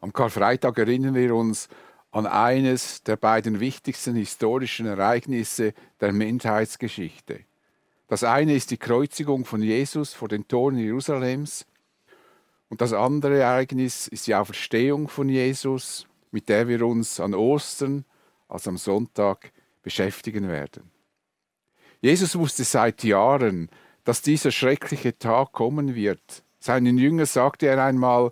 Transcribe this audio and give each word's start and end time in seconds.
Am 0.00 0.12
Karfreitag 0.12 0.78
erinnern 0.78 1.14
wir 1.14 1.34
uns 1.34 1.68
an 2.10 2.26
eines 2.26 3.02
der 3.02 3.16
beiden 3.16 3.60
wichtigsten 3.60 4.14
historischen 4.14 4.86
Ereignisse 4.86 5.74
der 6.00 6.12
Menschheitsgeschichte. 6.12 7.40
Das 8.06 8.24
eine 8.24 8.54
ist 8.54 8.70
die 8.70 8.76
Kreuzigung 8.78 9.44
von 9.44 9.62
Jesus 9.62 10.14
vor 10.14 10.28
den 10.28 10.46
Toren 10.46 10.78
Jerusalems 10.78 11.66
und 12.68 12.80
das 12.80 12.92
andere 12.92 13.40
Ereignis 13.40 14.08
ist 14.08 14.26
die 14.26 14.34
Auferstehung 14.34 15.08
von 15.08 15.28
Jesus, 15.28 16.06
mit 16.30 16.48
der 16.48 16.68
wir 16.68 16.86
uns 16.86 17.18
an 17.18 17.34
Ostern, 17.34 18.04
also 18.48 18.70
am 18.70 18.76
Sonntag, 18.76 19.52
beschäftigen 19.82 20.48
werden. 20.48 20.90
Jesus 22.00 22.38
wusste 22.38 22.64
seit 22.64 23.02
Jahren, 23.04 23.68
dass 24.04 24.22
dieser 24.22 24.52
schreckliche 24.52 25.18
Tag 25.18 25.52
kommen 25.52 25.94
wird. 25.94 26.44
Seinen 26.60 26.98
Jüngern 26.98 27.26
sagte 27.26 27.66
er 27.66 27.82
einmal, 27.82 28.30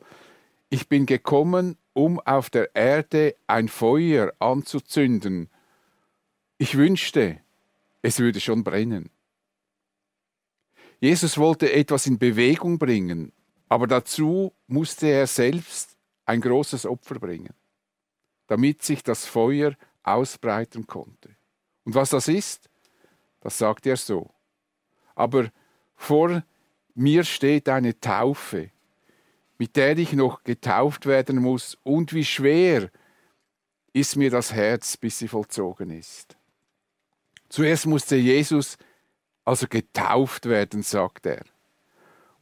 ich 0.68 0.88
bin 0.88 1.06
gekommen, 1.06 1.76
um 1.92 2.20
auf 2.20 2.50
der 2.50 2.74
Erde 2.74 3.36
ein 3.46 3.68
Feuer 3.68 4.32
anzuzünden. 4.38 5.48
Ich 6.58 6.76
wünschte, 6.76 7.40
es 8.02 8.18
würde 8.18 8.40
schon 8.40 8.64
brennen. 8.64 9.10
Jesus 11.00 11.38
wollte 11.38 11.72
etwas 11.72 12.06
in 12.06 12.18
Bewegung 12.18 12.78
bringen, 12.78 13.32
aber 13.68 13.86
dazu 13.86 14.52
musste 14.66 15.08
er 15.08 15.26
selbst 15.26 15.96
ein 16.24 16.40
großes 16.40 16.86
Opfer 16.86 17.18
bringen, 17.18 17.54
damit 18.46 18.82
sich 18.82 19.02
das 19.02 19.26
Feuer 19.26 19.74
ausbreiten 20.02 20.86
konnte. 20.86 21.36
Und 21.84 21.94
was 21.94 22.10
das 22.10 22.28
ist, 22.28 22.68
das 23.40 23.58
sagt 23.58 23.86
er 23.86 23.96
so. 23.96 24.30
Aber 25.14 25.50
vor 25.94 26.42
mir 26.94 27.24
steht 27.24 27.68
eine 27.68 27.98
Taufe, 28.00 28.70
mit 29.58 29.76
der 29.76 29.96
ich 29.98 30.12
noch 30.12 30.44
getauft 30.44 31.06
werden 31.06 31.38
muss, 31.38 31.76
und 31.82 32.12
wie 32.12 32.24
schwer 32.24 32.90
ist 33.92 34.16
mir 34.16 34.30
das 34.30 34.52
Herz, 34.52 34.96
bis 34.96 35.18
sie 35.18 35.28
vollzogen 35.28 35.90
ist. 35.90 36.36
Zuerst 37.48 37.86
musste 37.86 38.16
Jesus 38.16 38.76
also 39.44 39.66
getauft 39.68 40.46
werden, 40.46 40.82
sagt 40.82 41.26
er. 41.26 41.44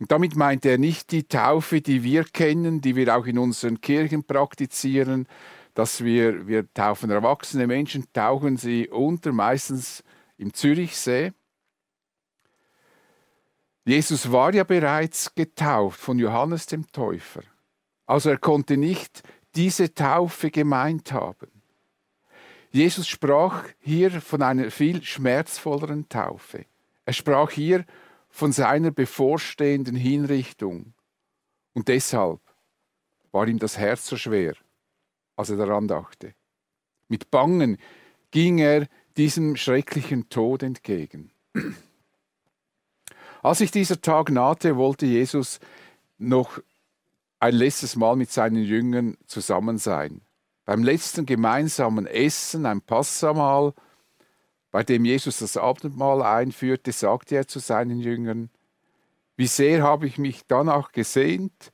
Und 0.01 0.11
damit 0.11 0.35
meint 0.35 0.65
er 0.67 0.79
nicht 0.79 1.13
die 1.13 1.29
Taufe, 1.29 1.81
die 1.81 2.03
wir 2.03 2.25
kennen, 2.25 2.81
die 2.81 2.97
wir 2.97 3.15
auch 3.17 3.27
in 3.27 3.39
unseren 3.39 3.81
Kirchen 3.81 4.25
praktizieren, 4.25 5.29
dass 5.75 6.03
wir, 6.03 6.47
wir 6.47 6.73
taufen 6.73 7.11
erwachsene 7.11 7.67
Menschen, 7.67 8.07
tauchen 8.13 8.57
sie 8.57 8.89
unter, 8.89 9.33
meistens 9.33 10.03
im 10.37 10.53
Zürichsee. 10.53 11.33
Jesus 13.85 14.33
war 14.33 14.55
ja 14.55 14.65
bereits 14.65 15.35
getauft 15.35 16.01
von 16.01 16.19
Johannes 16.19 16.67
dem 16.67 16.91
Täufer. 16.91 17.43
Also 18.07 18.31
er 18.31 18.39
konnte 18.39 18.77
nicht 18.77 19.23
diese 19.55 19.93
Taufe 19.93 20.51
gemeint 20.51 21.13
haben. 21.13 21.51
Jesus 22.71 23.07
sprach 23.07 23.69
hier 23.79 24.21
von 24.21 24.43
einer 24.43 24.71
viel 24.71 25.03
schmerzvolleren 25.03 26.09
Taufe. 26.09 26.67
Er 27.05 27.13
sprach 27.13 27.51
hier 27.51 27.85
von 28.31 28.53
seiner 28.53 28.91
bevorstehenden 28.91 29.95
Hinrichtung. 29.95 30.95
Und 31.73 31.89
deshalb 31.89 32.41
war 33.33 33.47
ihm 33.47 33.59
das 33.59 33.79
Herz 33.79 34.07
so 34.07 34.17
schwer, 34.17 34.55
als 35.37 35.51
er 35.51 35.57
daran 35.57 35.89
dachte. 35.89 36.35
Mit 37.09 37.31
Bangen 37.31 37.77
ging 38.31 38.59
er 38.59 38.89
diesem 39.17 39.57
schrecklichen 39.57 40.29
Tod 40.31 40.63
entgegen. 40.63 41.31
Als 43.45 43.59
sich 43.59 43.71
dieser 43.71 44.01
Tag 44.01 44.31
nahte, 44.31 44.77
wollte 44.77 45.05
Jesus 45.05 45.61
noch 46.17 46.61
ein 47.41 47.55
letztes 47.55 47.95
Mal 47.95 48.17
mit 48.17 48.31
seinen 48.31 48.65
Jüngern 48.65 49.19
zusammen 49.27 49.77
sein. 49.77 50.23
Beim 50.65 50.83
letzten 50.83 51.27
gemeinsamen 51.27 52.07
Essen, 52.07 52.65
ein 52.65 52.81
Passamal, 52.81 53.75
bei 54.71 54.83
dem 54.83 55.05
Jesus 55.05 55.41
das 55.41 55.59
Abendmahl 55.59 56.23
einführte, 56.23 56.91
sagte 56.91 57.37
er 57.37 57.47
zu 57.47 57.59
seinen 57.59 58.01
Jüngern, 58.01 58.49
wie 59.37 59.47
sehr 59.47 59.83
habe 59.83 60.07
ich 60.07 60.17
mich 60.17 60.47
danach 60.49 60.93
gesehnt, 60.93 61.71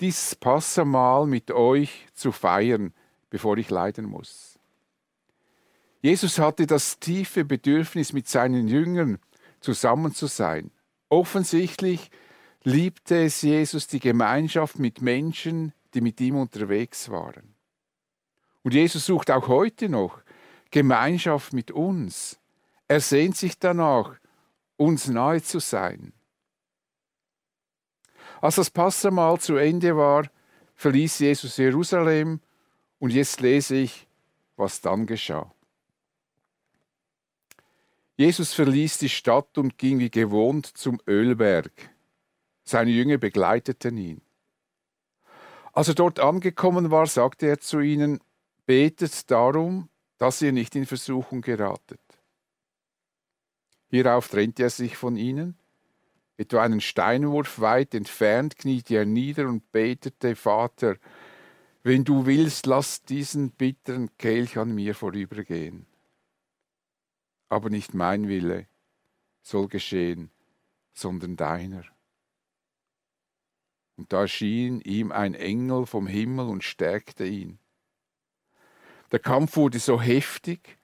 dieses 0.00 0.34
Passamal 0.34 1.28
mit 1.28 1.52
euch 1.52 2.08
zu 2.14 2.32
feiern, 2.32 2.92
bevor 3.30 3.56
ich 3.58 3.70
leiden 3.70 4.06
muss. 4.06 4.58
Jesus 6.00 6.40
hatte 6.40 6.66
das 6.66 6.98
tiefe 6.98 7.44
Bedürfnis, 7.44 8.12
mit 8.12 8.26
seinen 8.26 8.66
Jüngern 8.66 9.20
zusammen 9.60 10.12
zu 10.12 10.26
sein. 10.26 10.71
Offensichtlich 11.12 12.10
liebte 12.62 13.24
es 13.26 13.42
Jesus 13.42 13.86
die 13.86 14.00
Gemeinschaft 14.00 14.78
mit 14.78 15.02
Menschen, 15.02 15.74
die 15.92 16.00
mit 16.00 16.18
ihm 16.22 16.36
unterwegs 16.36 17.10
waren. 17.10 17.54
Und 18.62 18.72
Jesus 18.72 19.04
sucht 19.04 19.30
auch 19.30 19.46
heute 19.46 19.90
noch 19.90 20.22
Gemeinschaft 20.70 21.52
mit 21.52 21.70
uns. 21.70 22.40
Er 22.88 23.00
sehnt 23.00 23.36
sich 23.36 23.58
danach, 23.58 24.16
uns 24.78 25.06
nahe 25.06 25.42
zu 25.42 25.58
sein. 25.58 26.14
Als 28.40 28.54
das 28.54 28.70
Passamal 28.70 29.38
zu 29.38 29.56
Ende 29.56 29.94
war, 29.94 30.30
verließ 30.76 31.18
Jesus 31.18 31.58
Jerusalem 31.58 32.40
und 32.98 33.10
jetzt 33.10 33.42
lese 33.42 33.76
ich, 33.76 34.08
was 34.56 34.80
dann 34.80 35.04
geschah. 35.04 35.52
Jesus 38.16 38.52
verließ 38.52 38.98
die 38.98 39.08
Stadt 39.08 39.56
und 39.56 39.78
ging 39.78 39.98
wie 39.98 40.10
gewohnt 40.10 40.66
zum 40.66 41.00
Ölberg. 41.06 41.72
Seine 42.62 42.90
Jünger 42.90 43.16
begleiteten 43.16 43.96
ihn. 43.96 44.20
Als 45.72 45.88
er 45.88 45.94
dort 45.94 46.20
angekommen 46.20 46.90
war, 46.90 47.06
sagte 47.06 47.46
er 47.46 47.58
zu 47.58 47.80
ihnen, 47.80 48.20
betet 48.66 49.30
darum, 49.30 49.88
dass 50.18 50.42
ihr 50.42 50.52
nicht 50.52 50.76
in 50.76 50.84
Versuchung 50.84 51.40
geratet. 51.40 52.00
Hierauf 53.88 54.28
trennte 54.28 54.64
er 54.64 54.70
sich 54.70 54.96
von 54.96 55.16
ihnen. 55.16 55.56
Etwa 56.36 56.62
einen 56.62 56.80
Steinwurf 56.82 57.60
weit 57.60 57.94
entfernt 57.94 58.56
kniete 58.56 58.96
er 58.96 59.06
nieder 59.06 59.48
und 59.48 59.72
betete, 59.72 60.36
Vater, 60.36 60.96
wenn 61.82 62.04
du 62.04 62.26
willst, 62.26 62.66
lass 62.66 63.02
diesen 63.02 63.50
bitteren 63.50 64.10
Kelch 64.18 64.58
an 64.58 64.74
mir 64.74 64.94
vorübergehen 64.94 65.86
aber 67.52 67.68
nicht 67.68 67.92
mein 67.92 68.28
Wille 68.28 68.66
soll 69.42 69.68
geschehen, 69.68 70.30
sondern 70.94 71.36
deiner. 71.36 71.84
Und 73.96 74.10
da 74.10 74.22
erschien 74.22 74.80
ihm 74.80 75.12
ein 75.12 75.34
Engel 75.34 75.84
vom 75.84 76.06
Himmel 76.06 76.48
und 76.48 76.64
stärkte 76.64 77.26
ihn. 77.26 77.58
Der 79.10 79.18
Kampf 79.18 79.56
wurde 79.56 79.78
so 79.80 80.00
heftig 80.00 80.78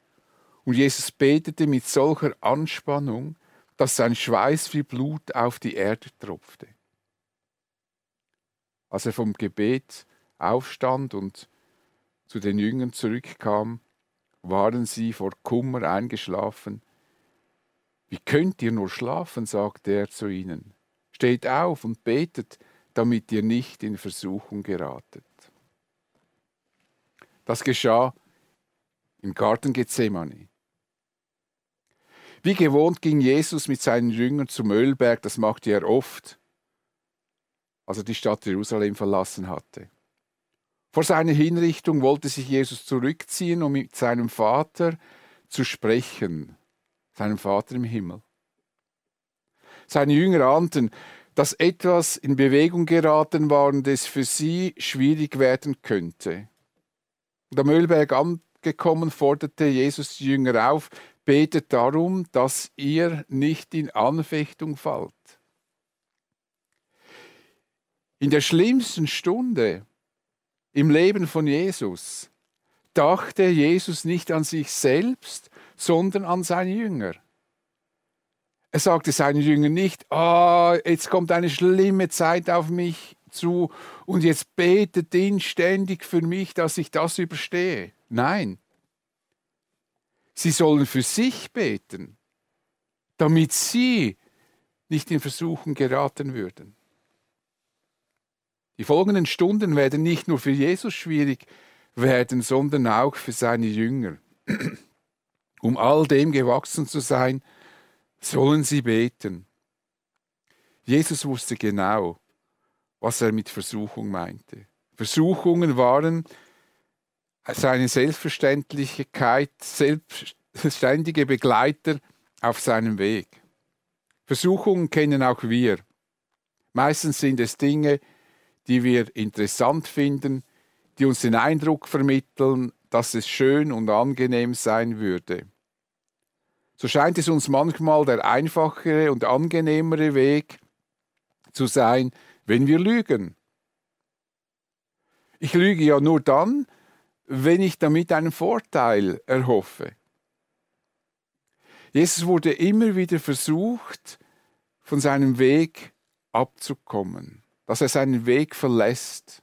und 0.67 0.75
Jesus 0.75 1.11
betete 1.11 1.67
mit 1.67 1.87
solcher 1.87 2.37
Anspannung, 2.43 3.37
dass 3.79 3.97
sein 3.97 4.15
Schweiß 4.15 4.75
wie 4.75 4.83
Blut 4.83 5.35
auf 5.35 5.59
die 5.59 5.75
Erde 5.75 6.11
tropfte. 6.19 6.69
Als 8.91 9.07
er 9.07 9.15
vom 9.15 9.33
Gebet 9.33 10.05
aufstand 10.37 11.15
und 11.15 11.49
zu 12.27 12.41
den 12.41 12.59
Jüngern 12.59 12.93
zurückkam, 12.93 13.81
waren 14.43 14.87
sie 14.87 15.13
vor 15.13 15.33
Kummer 15.43 15.83
eingeschlafen. 15.83 16.83
Wie 18.09 18.19
könnt 18.25 18.63
ihr 18.63 18.73
nur 18.73 18.89
schlafen? 18.89 19.47
sagte 19.47 19.93
er 19.93 20.09
zu 20.09 20.29
ihnen. 20.29 20.75
Steht 21.13 21.47
auf 21.47 21.85
und 21.85 22.05
betet, 22.05 22.59
damit 22.95 23.31
ihr 23.33 23.43
nicht 23.43 23.83
in 23.83 23.99
Versuchung 23.99 24.63
geratet. 24.63 25.25
Das 27.45 27.65
geschah 27.65 28.15
im 29.21 29.35
Garten 29.35 29.73
Gethsemane. 29.73 30.49
Wie 32.43 32.55
gewohnt 32.55 33.03
ging 33.03 33.21
Jesus 33.21 33.69
mit 33.69 33.83
seinen 33.83 34.11
Jüngern 34.11 34.49
zum 34.49 34.71
Ölberg, 34.71 35.23
das 35.23 35.39
machte 35.39 35.71
er 35.71 35.89
oft, 35.89 36.39
als 37.85 37.99
er 37.99 38.05
die 38.05 38.15
Stadt 38.15 38.47
Jerusalem 38.47 38.95
verlassen 38.95 39.49
hatte. 39.49 39.91
Vor 40.91 41.05
seiner 41.05 41.33
Hinrichtung 41.33 42.01
wollte 42.01 42.29
sich 42.29 42.49
Jesus 42.49 42.85
zurückziehen, 42.87 43.63
um 43.63 43.73
mit 43.73 43.95
seinem 43.95 44.29
Vater 44.29 44.97
zu 45.49 45.65
sprechen, 45.65 46.57
seinem 47.13 47.39
Vater 47.39 47.75
im 47.75 47.85
Himmel. 47.85 48.23
Seine 49.87 50.15
Jünger 50.15 50.47
ahnten, 50.47 50.91
dass 51.35 51.53
etwas 51.53 52.17
in 52.17 52.37
Bewegung 52.37 52.85
geraten 52.85 53.49
war 53.49 53.69
und 53.69 53.87
es 53.87 54.07
für 54.07 54.25
sie 54.25 54.75
schwierig 54.77 55.39
werden 55.39 55.81
könnte. 55.83 56.49
Und 57.51 57.61
am 57.61 57.71
Ölberg 57.71 58.13
angekommen 58.13 59.11
forderte 59.11 59.67
Jesus 59.67 60.17
die 60.17 60.27
Jünger 60.27 60.71
auf, 60.71 60.89
betet 61.25 61.73
darum, 61.73 62.27
dass 62.33 62.71
ihr 62.77 63.25
nicht 63.29 63.75
in 63.75 63.91
Anfechtung 63.91 64.77
fallt. 64.77 65.13
In 68.19 68.31
der 68.31 68.41
schlimmsten 68.41 69.07
Stunde 69.07 69.87
im 70.79 70.91
Leben 70.91 71.27
von 71.27 71.47
Jesus 71.47 72.31
dachte 72.95 73.45
Jesus 73.45 74.05
nicht 74.05 74.31
an 74.31 74.45
sich 74.45 74.71
selbst, 74.71 75.51
sondern 75.77 76.25
an 76.25 76.45
seine 76.45 76.73
Jünger. 76.73 77.15
Er 78.71 78.81
sagte 78.81 79.11
seinen 79.13 79.41
Jüngern 79.41 79.75
nicht, 79.75 80.07
oh, 80.11 80.77
jetzt 80.85 81.11
kommt 81.11 81.33
eine 81.33 81.51
schlimme 81.51 82.09
Zeit 82.11 82.49
auf 82.49 82.69
mich, 82.69 83.17
zu 83.31 83.71
und 84.07 84.25
jetzt 84.25 84.55
betet 84.57 85.15
inständig 85.15 86.05
für 86.05 86.23
mich, 86.23 86.55
dass 86.55 86.79
ich 86.79 86.91
das 86.91 87.19
überstehe. 87.19 87.93
Nein. 88.09 88.59
Sie 90.35 90.51
sollen 90.51 90.87
für 90.87 91.03
sich 91.03 91.53
beten, 91.53 92.17
damit 93.17 93.53
sie 93.53 94.17
nicht 94.89 95.11
in 95.11 95.21
Versuchen 95.21 95.75
geraten 95.75 96.35
würden. 96.35 96.78
Die 98.79 98.85
folgenden 98.85 99.27
Stunden 99.27 99.75
werden 99.77 100.03
nicht 100.03 100.29
nur 100.29 100.39
für 100.39 100.53
Jesus 100.53 100.95
schwierig 100.95 101.47
werden, 101.97 102.43
sondern 102.43 102.87
auch 102.87 103.17
für 103.17 103.33
seine 103.33 103.67
Jünger. 103.67 104.19
Um 105.61 105.77
all 105.77 106.07
dem 106.07 106.31
gewachsen 106.31 106.87
zu 106.87 107.01
sein, 107.01 107.43
sollen 108.21 108.63
sie 108.63 108.83
beten. 108.83 109.45
Jesus 110.85 111.25
wusste 111.25 111.57
genau, 111.57 112.21
was 113.01 113.21
er 113.21 113.33
mit 113.33 113.49
Versuchung 113.49 114.09
meinte. 114.09 114.67
Versuchungen 114.95 115.77
waren 115.77 116.25
seine 117.45 117.89
Selbstverständlichkeit, 117.89 119.51
selbstständige 119.61 121.27
Begleiter 121.27 121.99
auf 122.41 122.61
seinem 122.61 122.99
Weg. 122.99 123.27
Versuchungen 124.27 124.91
kennen 124.91 125.25
auch 125.25 125.43
wir. 125.43 125.79
Meistens 126.73 127.19
sind 127.19 127.41
es 127.41 127.57
Dinge, 127.57 127.99
die 127.99 128.18
wir 128.69 129.15
interessant 129.17 129.89
finden, 129.89 130.45
die 130.99 131.07
uns 131.07 131.21
den 131.21 131.35
Eindruck 131.35 131.89
vermitteln, 131.89 132.73
dass 132.91 133.15
es 133.15 133.29
schön 133.29 133.73
und 133.73 133.89
angenehm 133.89 134.55
sein 134.55 134.99
würde. 134.99 135.47
So 136.77 136.87
scheint 136.87 137.19
es 137.19 137.29
uns 137.29 137.49
manchmal 137.49 138.05
der 138.05 138.25
einfachere 138.25 139.11
und 139.11 139.25
angenehmere 139.25 140.15
Weg 140.15 140.61
zu 141.53 141.67
sein, 141.67 142.13
wenn 142.47 142.67
wir 142.67 142.79
lügen. 142.79 143.35
Ich 145.41 145.55
lüge 145.55 145.85
ja 145.85 146.01
nur 146.01 146.21
dann, 146.21 146.67
wenn 147.27 147.61
ich 147.61 147.79
damit 147.79 148.13
einen 148.13 148.33
Vorteil 148.33 149.21
erhoffe. 149.27 149.93
Jesus 151.93 152.27
wurde 152.27 152.53
immer 152.53 152.97
wieder 152.97 153.19
versucht, 153.19 154.19
von 154.81 155.01
seinem 155.01 155.39
Weg 155.39 155.93
abzukommen, 156.33 157.43
dass 157.69 157.83
er 157.83 157.89
seinen 157.89 158.25
Weg 158.25 158.57
verlässt. 158.57 159.43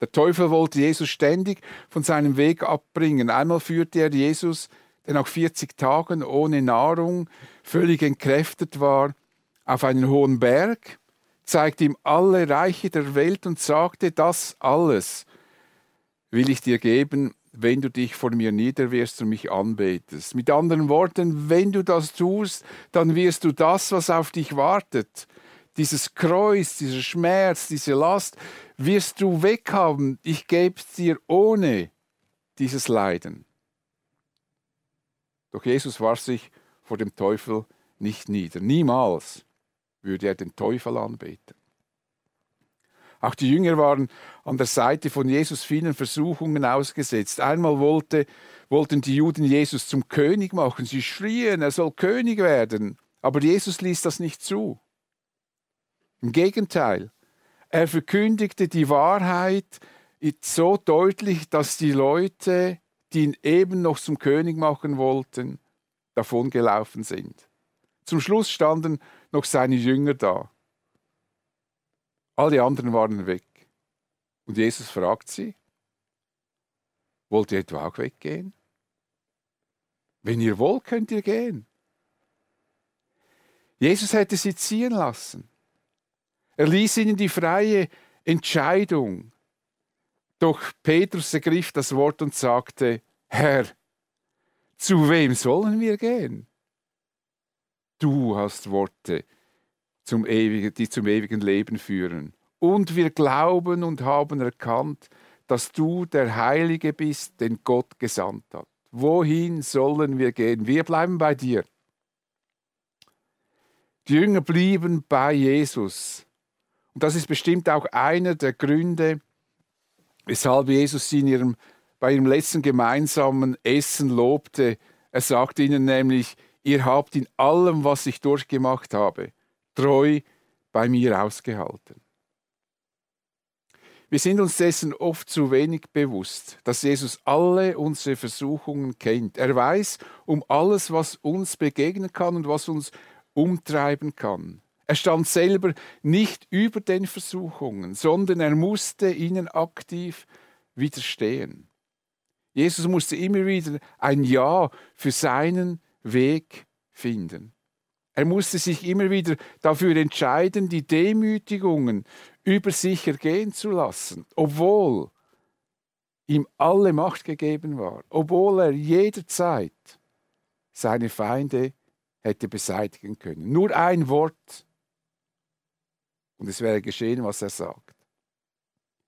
Der 0.00 0.10
Teufel 0.10 0.48
wollte 0.48 0.80
Jesus 0.80 1.10
ständig 1.10 1.60
von 1.90 2.02
seinem 2.02 2.38
Weg 2.38 2.62
abbringen. 2.62 3.28
Einmal 3.28 3.60
führte 3.60 4.00
er 4.00 4.10
Jesus, 4.10 4.70
der 5.06 5.12
nach 5.12 5.26
40 5.26 5.76
Tagen 5.76 6.22
ohne 6.22 6.62
Nahrung 6.62 7.28
völlig 7.62 8.00
entkräftet 8.02 8.80
war, 8.80 9.14
auf 9.66 9.84
einen 9.84 10.08
hohen 10.08 10.40
Berg, 10.40 10.98
zeigte 11.44 11.84
ihm 11.84 11.98
alle 12.02 12.48
Reiche 12.48 12.88
der 12.88 13.14
Welt 13.14 13.46
und 13.46 13.60
sagte, 13.60 14.10
das 14.10 14.56
alles 14.58 15.26
will 16.30 16.48
ich 16.48 16.62
dir 16.62 16.78
geben, 16.78 17.34
wenn 17.52 17.82
du 17.82 17.90
dich 17.90 18.14
vor 18.14 18.30
mir 18.30 18.52
niederwirst 18.52 19.20
und 19.20 19.28
mich 19.28 19.52
anbetest. 19.52 20.34
Mit 20.34 20.48
anderen 20.48 20.88
Worten, 20.88 21.50
wenn 21.50 21.72
du 21.72 21.84
das 21.84 22.14
tust, 22.14 22.64
dann 22.90 23.14
wirst 23.14 23.44
du 23.44 23.52
das, 23.52 23.92
was 23.92 24.08
auf 24.08 24.30
dich 24.30 24.56
wartet, 24.56 25.26
dieses 25.80 26.14
Kreuz, 26.14 26.76
dieser 26.76 27.00
Schmerz, 27.00 27.68
diese 27.68 27.94
Last, 27.94 28.36
wirst 28.76 29.18
du 29.22 29.42
weghaben. 29.42 30.18
Ich 30.22 30.46
gebe 30.46 30.78
dir 30.98 31.18
ohne 31.26 31.90
dieses 32.58 32.86
Leiden. 32.88 33.46
Doch 35.52 35.64
Jesus 35.64 35.98
warf 35.98 36.20
sich 36.20 36.50
vor 36.82 36.98
dem 36.98 37.16
Teufel 37.16 37.64
nicht 37.98 38.28
nieder. 38.28 38.60
Niemals 38.60 39.46
würde 40.02 40.26
er 40.28 40.34
den 40.34 40.54
Teufel 40.54 40.98
anbeten. 40.98 41.56
Auch 43.20 43.34
die 43.34 43.50
Jünger 43.50 43.78
waren 43.78 44.08
an 44.44 44.58
der 44.58 44.66
Seite 44.66 45.08
von 45.08 45.30
Jesus 45.30 45.64
vielen 45.64 45.94
Versuchungen 45.94 46.62
ausgesetzt. 46.66 47.40
Einmal 47.40 47.78
wollte, 47.78 48.26
wollten 48.68 49.00
die 49.00 49.16
Juden 49.16 49.44
Jesus 49.44 49.88
zum 49.88 50.08
König 50.08 50.52
machen. 50.52 50.84
Sie 50.84 51.00
schrien, 51.00 51.62
er 51.62 51.70
soll 51.70 51.92
König 51.92 52.38
werden. 52.38 52.98
Aber 53.22 53.40
Jesus 53.40 53.80
ließ 53.80 54.02
das 54.02 54.20
nicht 54.20 54.42
zu. 54.42 54.78
Im 56.20 56.32
Gegenteil, 56.32 57.10
er 57.68 57.88
verkündigte 57.88 58.68
die 58.68 58.88
Wahrheit 58.88 59.80
so 60.42 60.76
deutlich, 60.76 61.48
dass 61.48 61.76
die 61.76 61.92
Leute, 61.92 62.80
die 63.12 63.24
ihn 63.24 63.36
eben 63.42 63.82
noch 63.82 63.98
zum 63.98 64.18
König 64.18 64.56
machen 64.56 64.98
wollten, 64.98 65.58
davongelaufen 66.14 67.04
sind. 67.04 67.48
Zum 68.04 68.20
Schluss 68.20 68.50
standen 68.50 68.98
noch 69.32 69.44
seine 69.44 69.76
Jünger 69.76 70.14
da. 70.14 70.50
Alle 72.36 72.62
anderen 72.62 72.92
waren 72.92 73.26
weg. 73.26 73.44
Und 74.46 74.56
Jesus 74.58 74.90
fragt 74.90 75.28
sie, 75.28 75.54
wollt 77.28 77.52
ihr 77.52 77.60
etwa 77.60 77.86
auch 77.86 77.98
weggehen? 77.98 78.52
Wenn 80.22 80.40
ihr 80.40 80.58
wollt, 80.58 80.84
könnt 80.84 81.10
ihr 81.12 81.22
gehen. 81.22 81.66
Jesus 83.78 84.12
hätte 84.12 84.36
sie 84.36 84.54
ziehen 84.54 84.92
lassen. 84.92 85.49
Er 86.60 86.68
ließ 86.68 86.98
ihnen 86.98 87.16
die 87.16 87.30
freie 87.30 87.88
Entscheidung. 88.22 89.32
Doch 90.38 90.60
Petrus 90.82 91.32
ergriff 91.32 91.72
das 91.72 91.94
Wort 91.94 92.20
und 92.20 92.34
sagte, 92.34 93.00
Herr, 93.28 93.64
zu 94.76 95.08
wem 95.08 95.32
sollen 95.32 95.80
wir 95.80 95.96
gehen? 95.96 96.46
Du 97.98 98.36
hast 98.36 98.70
Worte, 98.70 99.24
zum 100.04 100.26
ewigen, 100.26 100.74
die 100.74 100.86
zum 100.86 101.06
ewigen 101.06 101.40
Leben 101.40 101.78
führen. 101.78 102.34
Und 102.58 102.94
wir 102.94 103.08
glauben 103.08 103.82
und 103.82 104.02
haben 104.02 104.42
erkannt, 104.42 105.08
dass 105.46 105.72
du 105.72 106.04
der 106.04 106.36
Heilige 106.36 106.92
bist, 106.92 107.40
den 107.40 107.60
Gott 107.64 107.98
gesandt 107.98 108.44
hat. 108.52 108.68
Wohin 108.90 109.62
sollen 109.62 110.18
wir 110.18 110.32
gehen? 110.32 110.66
Wir 110.66 110.84
bleiben 110.84 111.16
bei 111.16 111.34
dir. 111.34 111.64
Die 114.08 114.12
Jünger 114.16 114.42
blieben 114.42 115.02
bei 115.08 115.32
Jesus. 115.32 116.26
Und 116.94 117.02
das 117.02 117.14
ist 117.14 117.28
bestimmt 117.28 117.68
auch 117.68 117.86
einer 117.86 118.34
der 118.34 118.52
Gründe, 118.52 119.20
weshalb 120.26 120.68
Jesus 120.68 121.08
sie 121.08 121.20
in 121.20 121.28
ihrem, 121.28 121.56
bei 121.98 122.12
ihrem 122.12 122.26
letzten 122.26 122.62
gemeinsamen 122.62 123.56
Essen 123.62 124.10
lobte. 124.10 124.78
Er 125.12 125.20
sagte 125.20 125.62
ihnen 125.62 125.84
nämlich, 125.84 126.36
ihr 126.62 126.84
habt 126.84 127.16
in 127.16 127.28
allem, 127.36 127.84
was 127.84 128.06
ich 128.06 128.20
durchgemacht 128.20 128.94
habe, 128.94 129.32
treu 129.74 130.20
bei 130.72 130.88
mir 130.88 131.22
ausgehalten. 131.22 132.00
Wir 134.08 134.18
sind 134.18 134.40
uns 134.40 134.56
dessen 134.56 134.92
oft 134.92 135.30
zu 135.30 135.52
wenig 135.52 135.82
bewusst, 135.92 136.58
dass 136.64 136.82
Jesus 136.82 137.20
alle 137.24 137.78
unsere 137.78 138.16
Versuchungen 138.16 138.98
kennt. 138.98 139.38
Er 139.38 139.54
weiß 139.54 139.98
um 140.26 140.44
alles, 140.48 140.90
was 140.90 141.14
uns 141.14 141.56
begegnen 141.56 142.12
kann 142.12 142.34
und 142.34 142.48
was 142.48 142.68
uns 142.68 142.90
umtreiben 143.34 144.16
kann. 144.16 144.62
Er 144.90 144.96
stand 144.96 145.28
selber 145.28 145.72
nicht 146.02 146.48
über 146.50 146.80
den 146.80 147.06
Versuchungen, 147.06 147.94
sondern 147.94 148.40
er 148.40 148.56
musste 148.56 149.08
ihnen 149.12 149.46
aktiv 149.46 150.26
widerstehen. 150.74 151.68
Jesus 152.54 152.88
musste 152.88 153.14
immer 153.14 153.46
wieder 153.46 153.78
ein 153.98 154.24
Ja 154.24 154.68
für 154.96 155.12
seinen 155.12 155.80
Weg 156.02 156.66
finden. 156.90 157.52
Er 158.14 158.24
musste 158.24 158.58
sich 158.58 158.84
immer 158.84 159.10
wieder 159.10 159.36
dafür 159.60 159.94
entscheiden, 159.94 160.68
die 160.68 160.84
Demütigungen 160.84 162.02
über 162.42 162.72
sich 162.72 163.06
ergehen 163.06 163.52
zu 163.52 163.70
lassen, 163.70 164.26
obwohl 164.34 165.12
ihm 166.26 166.48
alle 166.56 166.92
Macht 166.92 167.22
gegeben 167.22 167.78
war, 167.78 168.02
obwohl 168.08 168.58
er 168.60 168.72
jederzeit 168.72 170.00
seine 170.72 171.08
Feinde 171.08 171.74
hätte 172.24 172.48
beseitigen 172.48 173.20
können. 173.20 173.52
Nur 173.52 173.70
ein 173.70 174.08
Wort 174.08 174.66
und 176.40 176.48
es 176.48 176.60
wäre 176.62 176.80
geschehen, 176.80 177.22
was 177.22 177.42
er 177.42 177.50
sagt. 177.50 177.94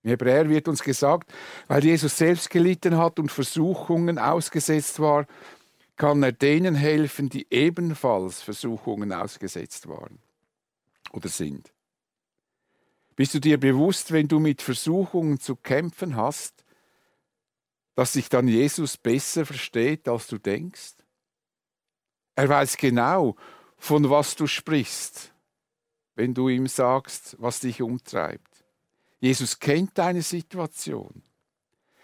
Im 0.02 0.10
Hebräer 0.10 0.48
wird 0.48 0.68
uns 0.68 0.82
gesagt, 0.82 1.32
weil 1.66 1.82
Jesus 1.82 2.16
selbst 2.16 2.50
gelitten 2.50 2.98
hat 2.98 3.18
und 3.18 3.32
Versuchungen 3.32 4.18
ausgesetzt 4.18 5.00
war, 5.00 5.26
kann 5.96 6.22
er 6.22 6.32
denen 6.32 6.74
helfen, 6.74 7.28
die 7.28 7.46
ebenfalls 7.50 8.42
Versuchungen 8.42 9.12
ausgesetzt 9.12 9.88
waren 9.88 10.18
oder 11.12 11.28
sind. 11.28 11.72
Bist 13.16 13.34
du 13.34 13.40
dir 13.40 13.58
bewusst, 13.58 14.12
wenn 14.12 14.28
du 14.28 14.38
mit 14.38 14.60
Versuchungen 14.60 15.40
zu 15.40 15.56
kämpfen 15.56 16.16
hast, 16.16 16.64
dass 17.94 18.14
sich 18.14 18.28
dann 18.28 18.48
Jesus 18.48 18.96
besser 18.96 19.46
versteht, 19.46 20.08
als 20.08 20.26
du 20.26 20.38
denkst? 20.38 20.94
Er 22.34 22.48
weiß 22.48 22.76
genau, 22.76 23.36
von 23.76 24.10
was 24.10 24.34
du 24.34 24.46
sprichst, 24.46 25.31
wenn 26.14 26.35
du 26.35 26.49
ihm 26.49 26.66
sagst, 26.66 27.37
was 27.38 27.61
dich 27.61 27.83
umtreibt. 27.83 28.64
Jesus 29.21 29.59
kennt 29.59 29.97
deine 29.99 30.23
Situation. 30.23 31.23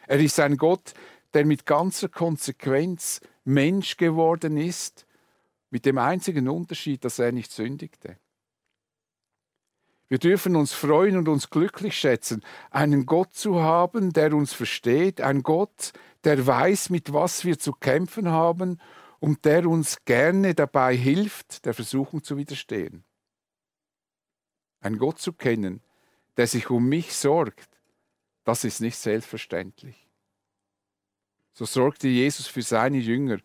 Er 0.07 0.21
ist 0.21 0.41
ein 0.41 0.57
Gott, 0.57 0.95
der 1.35 1.45
mit 1.45 1.67
ganzer 1.67 2.09
Konsequenz 2.09 3.21
Mensch 3.45 3.97
geworden 3.97 4.57
ist, 4.57 5.07
mit 5.71 5.85
dem 5.85 5.99
einzigen 5.99 6.49
Unterschied, 6.49 7.05
dass 7.05 7.19
er 7.19 7.33
nicht 7.33 7.53
sündigte. 7.53 8.19
Wir 10.09 10.19
dürfen 10.19 10.57
uns 10.57 10.73
freuen 10.73 11.19
und 11.19 11.29
uns 11.29 11.51
glücklich 11.51 11.95
schätzen, 11.95 12.43
einen 12.71 13.05
Gott 13.05 13.35
zu 13.35 13.61
haben, 13.61 14.15
der 14.15 14.33
uns 14.33 14.55
versteht, 14.55 15.21
ein 15.21 15.43
Gott, 15.43 15.93
der 16.25 16.47
weiß, 16.47 16.89
mit 16.89 17.13
was 17.13 17.45
wir 17.45 17.59
zu 17.59 17.73
kämpfen 17.73 18.29
haben 18.29 18.81
und 19.19 19.45
der 19.45 19.69
uns 19.69 20.05
gerne 20.07 20.55
dabei 20.55 20.97
hilft, 20.97 21.67
der 21.67 21.75
Versuchung 21.75 22.25
zu 22.25 22.39
widerstehen. 22.39 23.05
Ein 24.81 24.99
Gott 24.99 25.19
zu 25.19 25.33
kennen, 25.33 25.81
der 26.37 26.47
sich 26.47 26.71
um 26.71 26.89
mich 26.89 27.15
sorgt, 27.15 27.69
das 28.45 28.65
ist 28.65 28.81
nicht 28.81 28.97
selbstverständlich. 28.97 30.09
So 31.53 31.65
sorgte 31.65 32.09
Jesus 32.09 32.47
für 32.47 32.63
seine 32.63 32.99
Jünger 32.99 33.39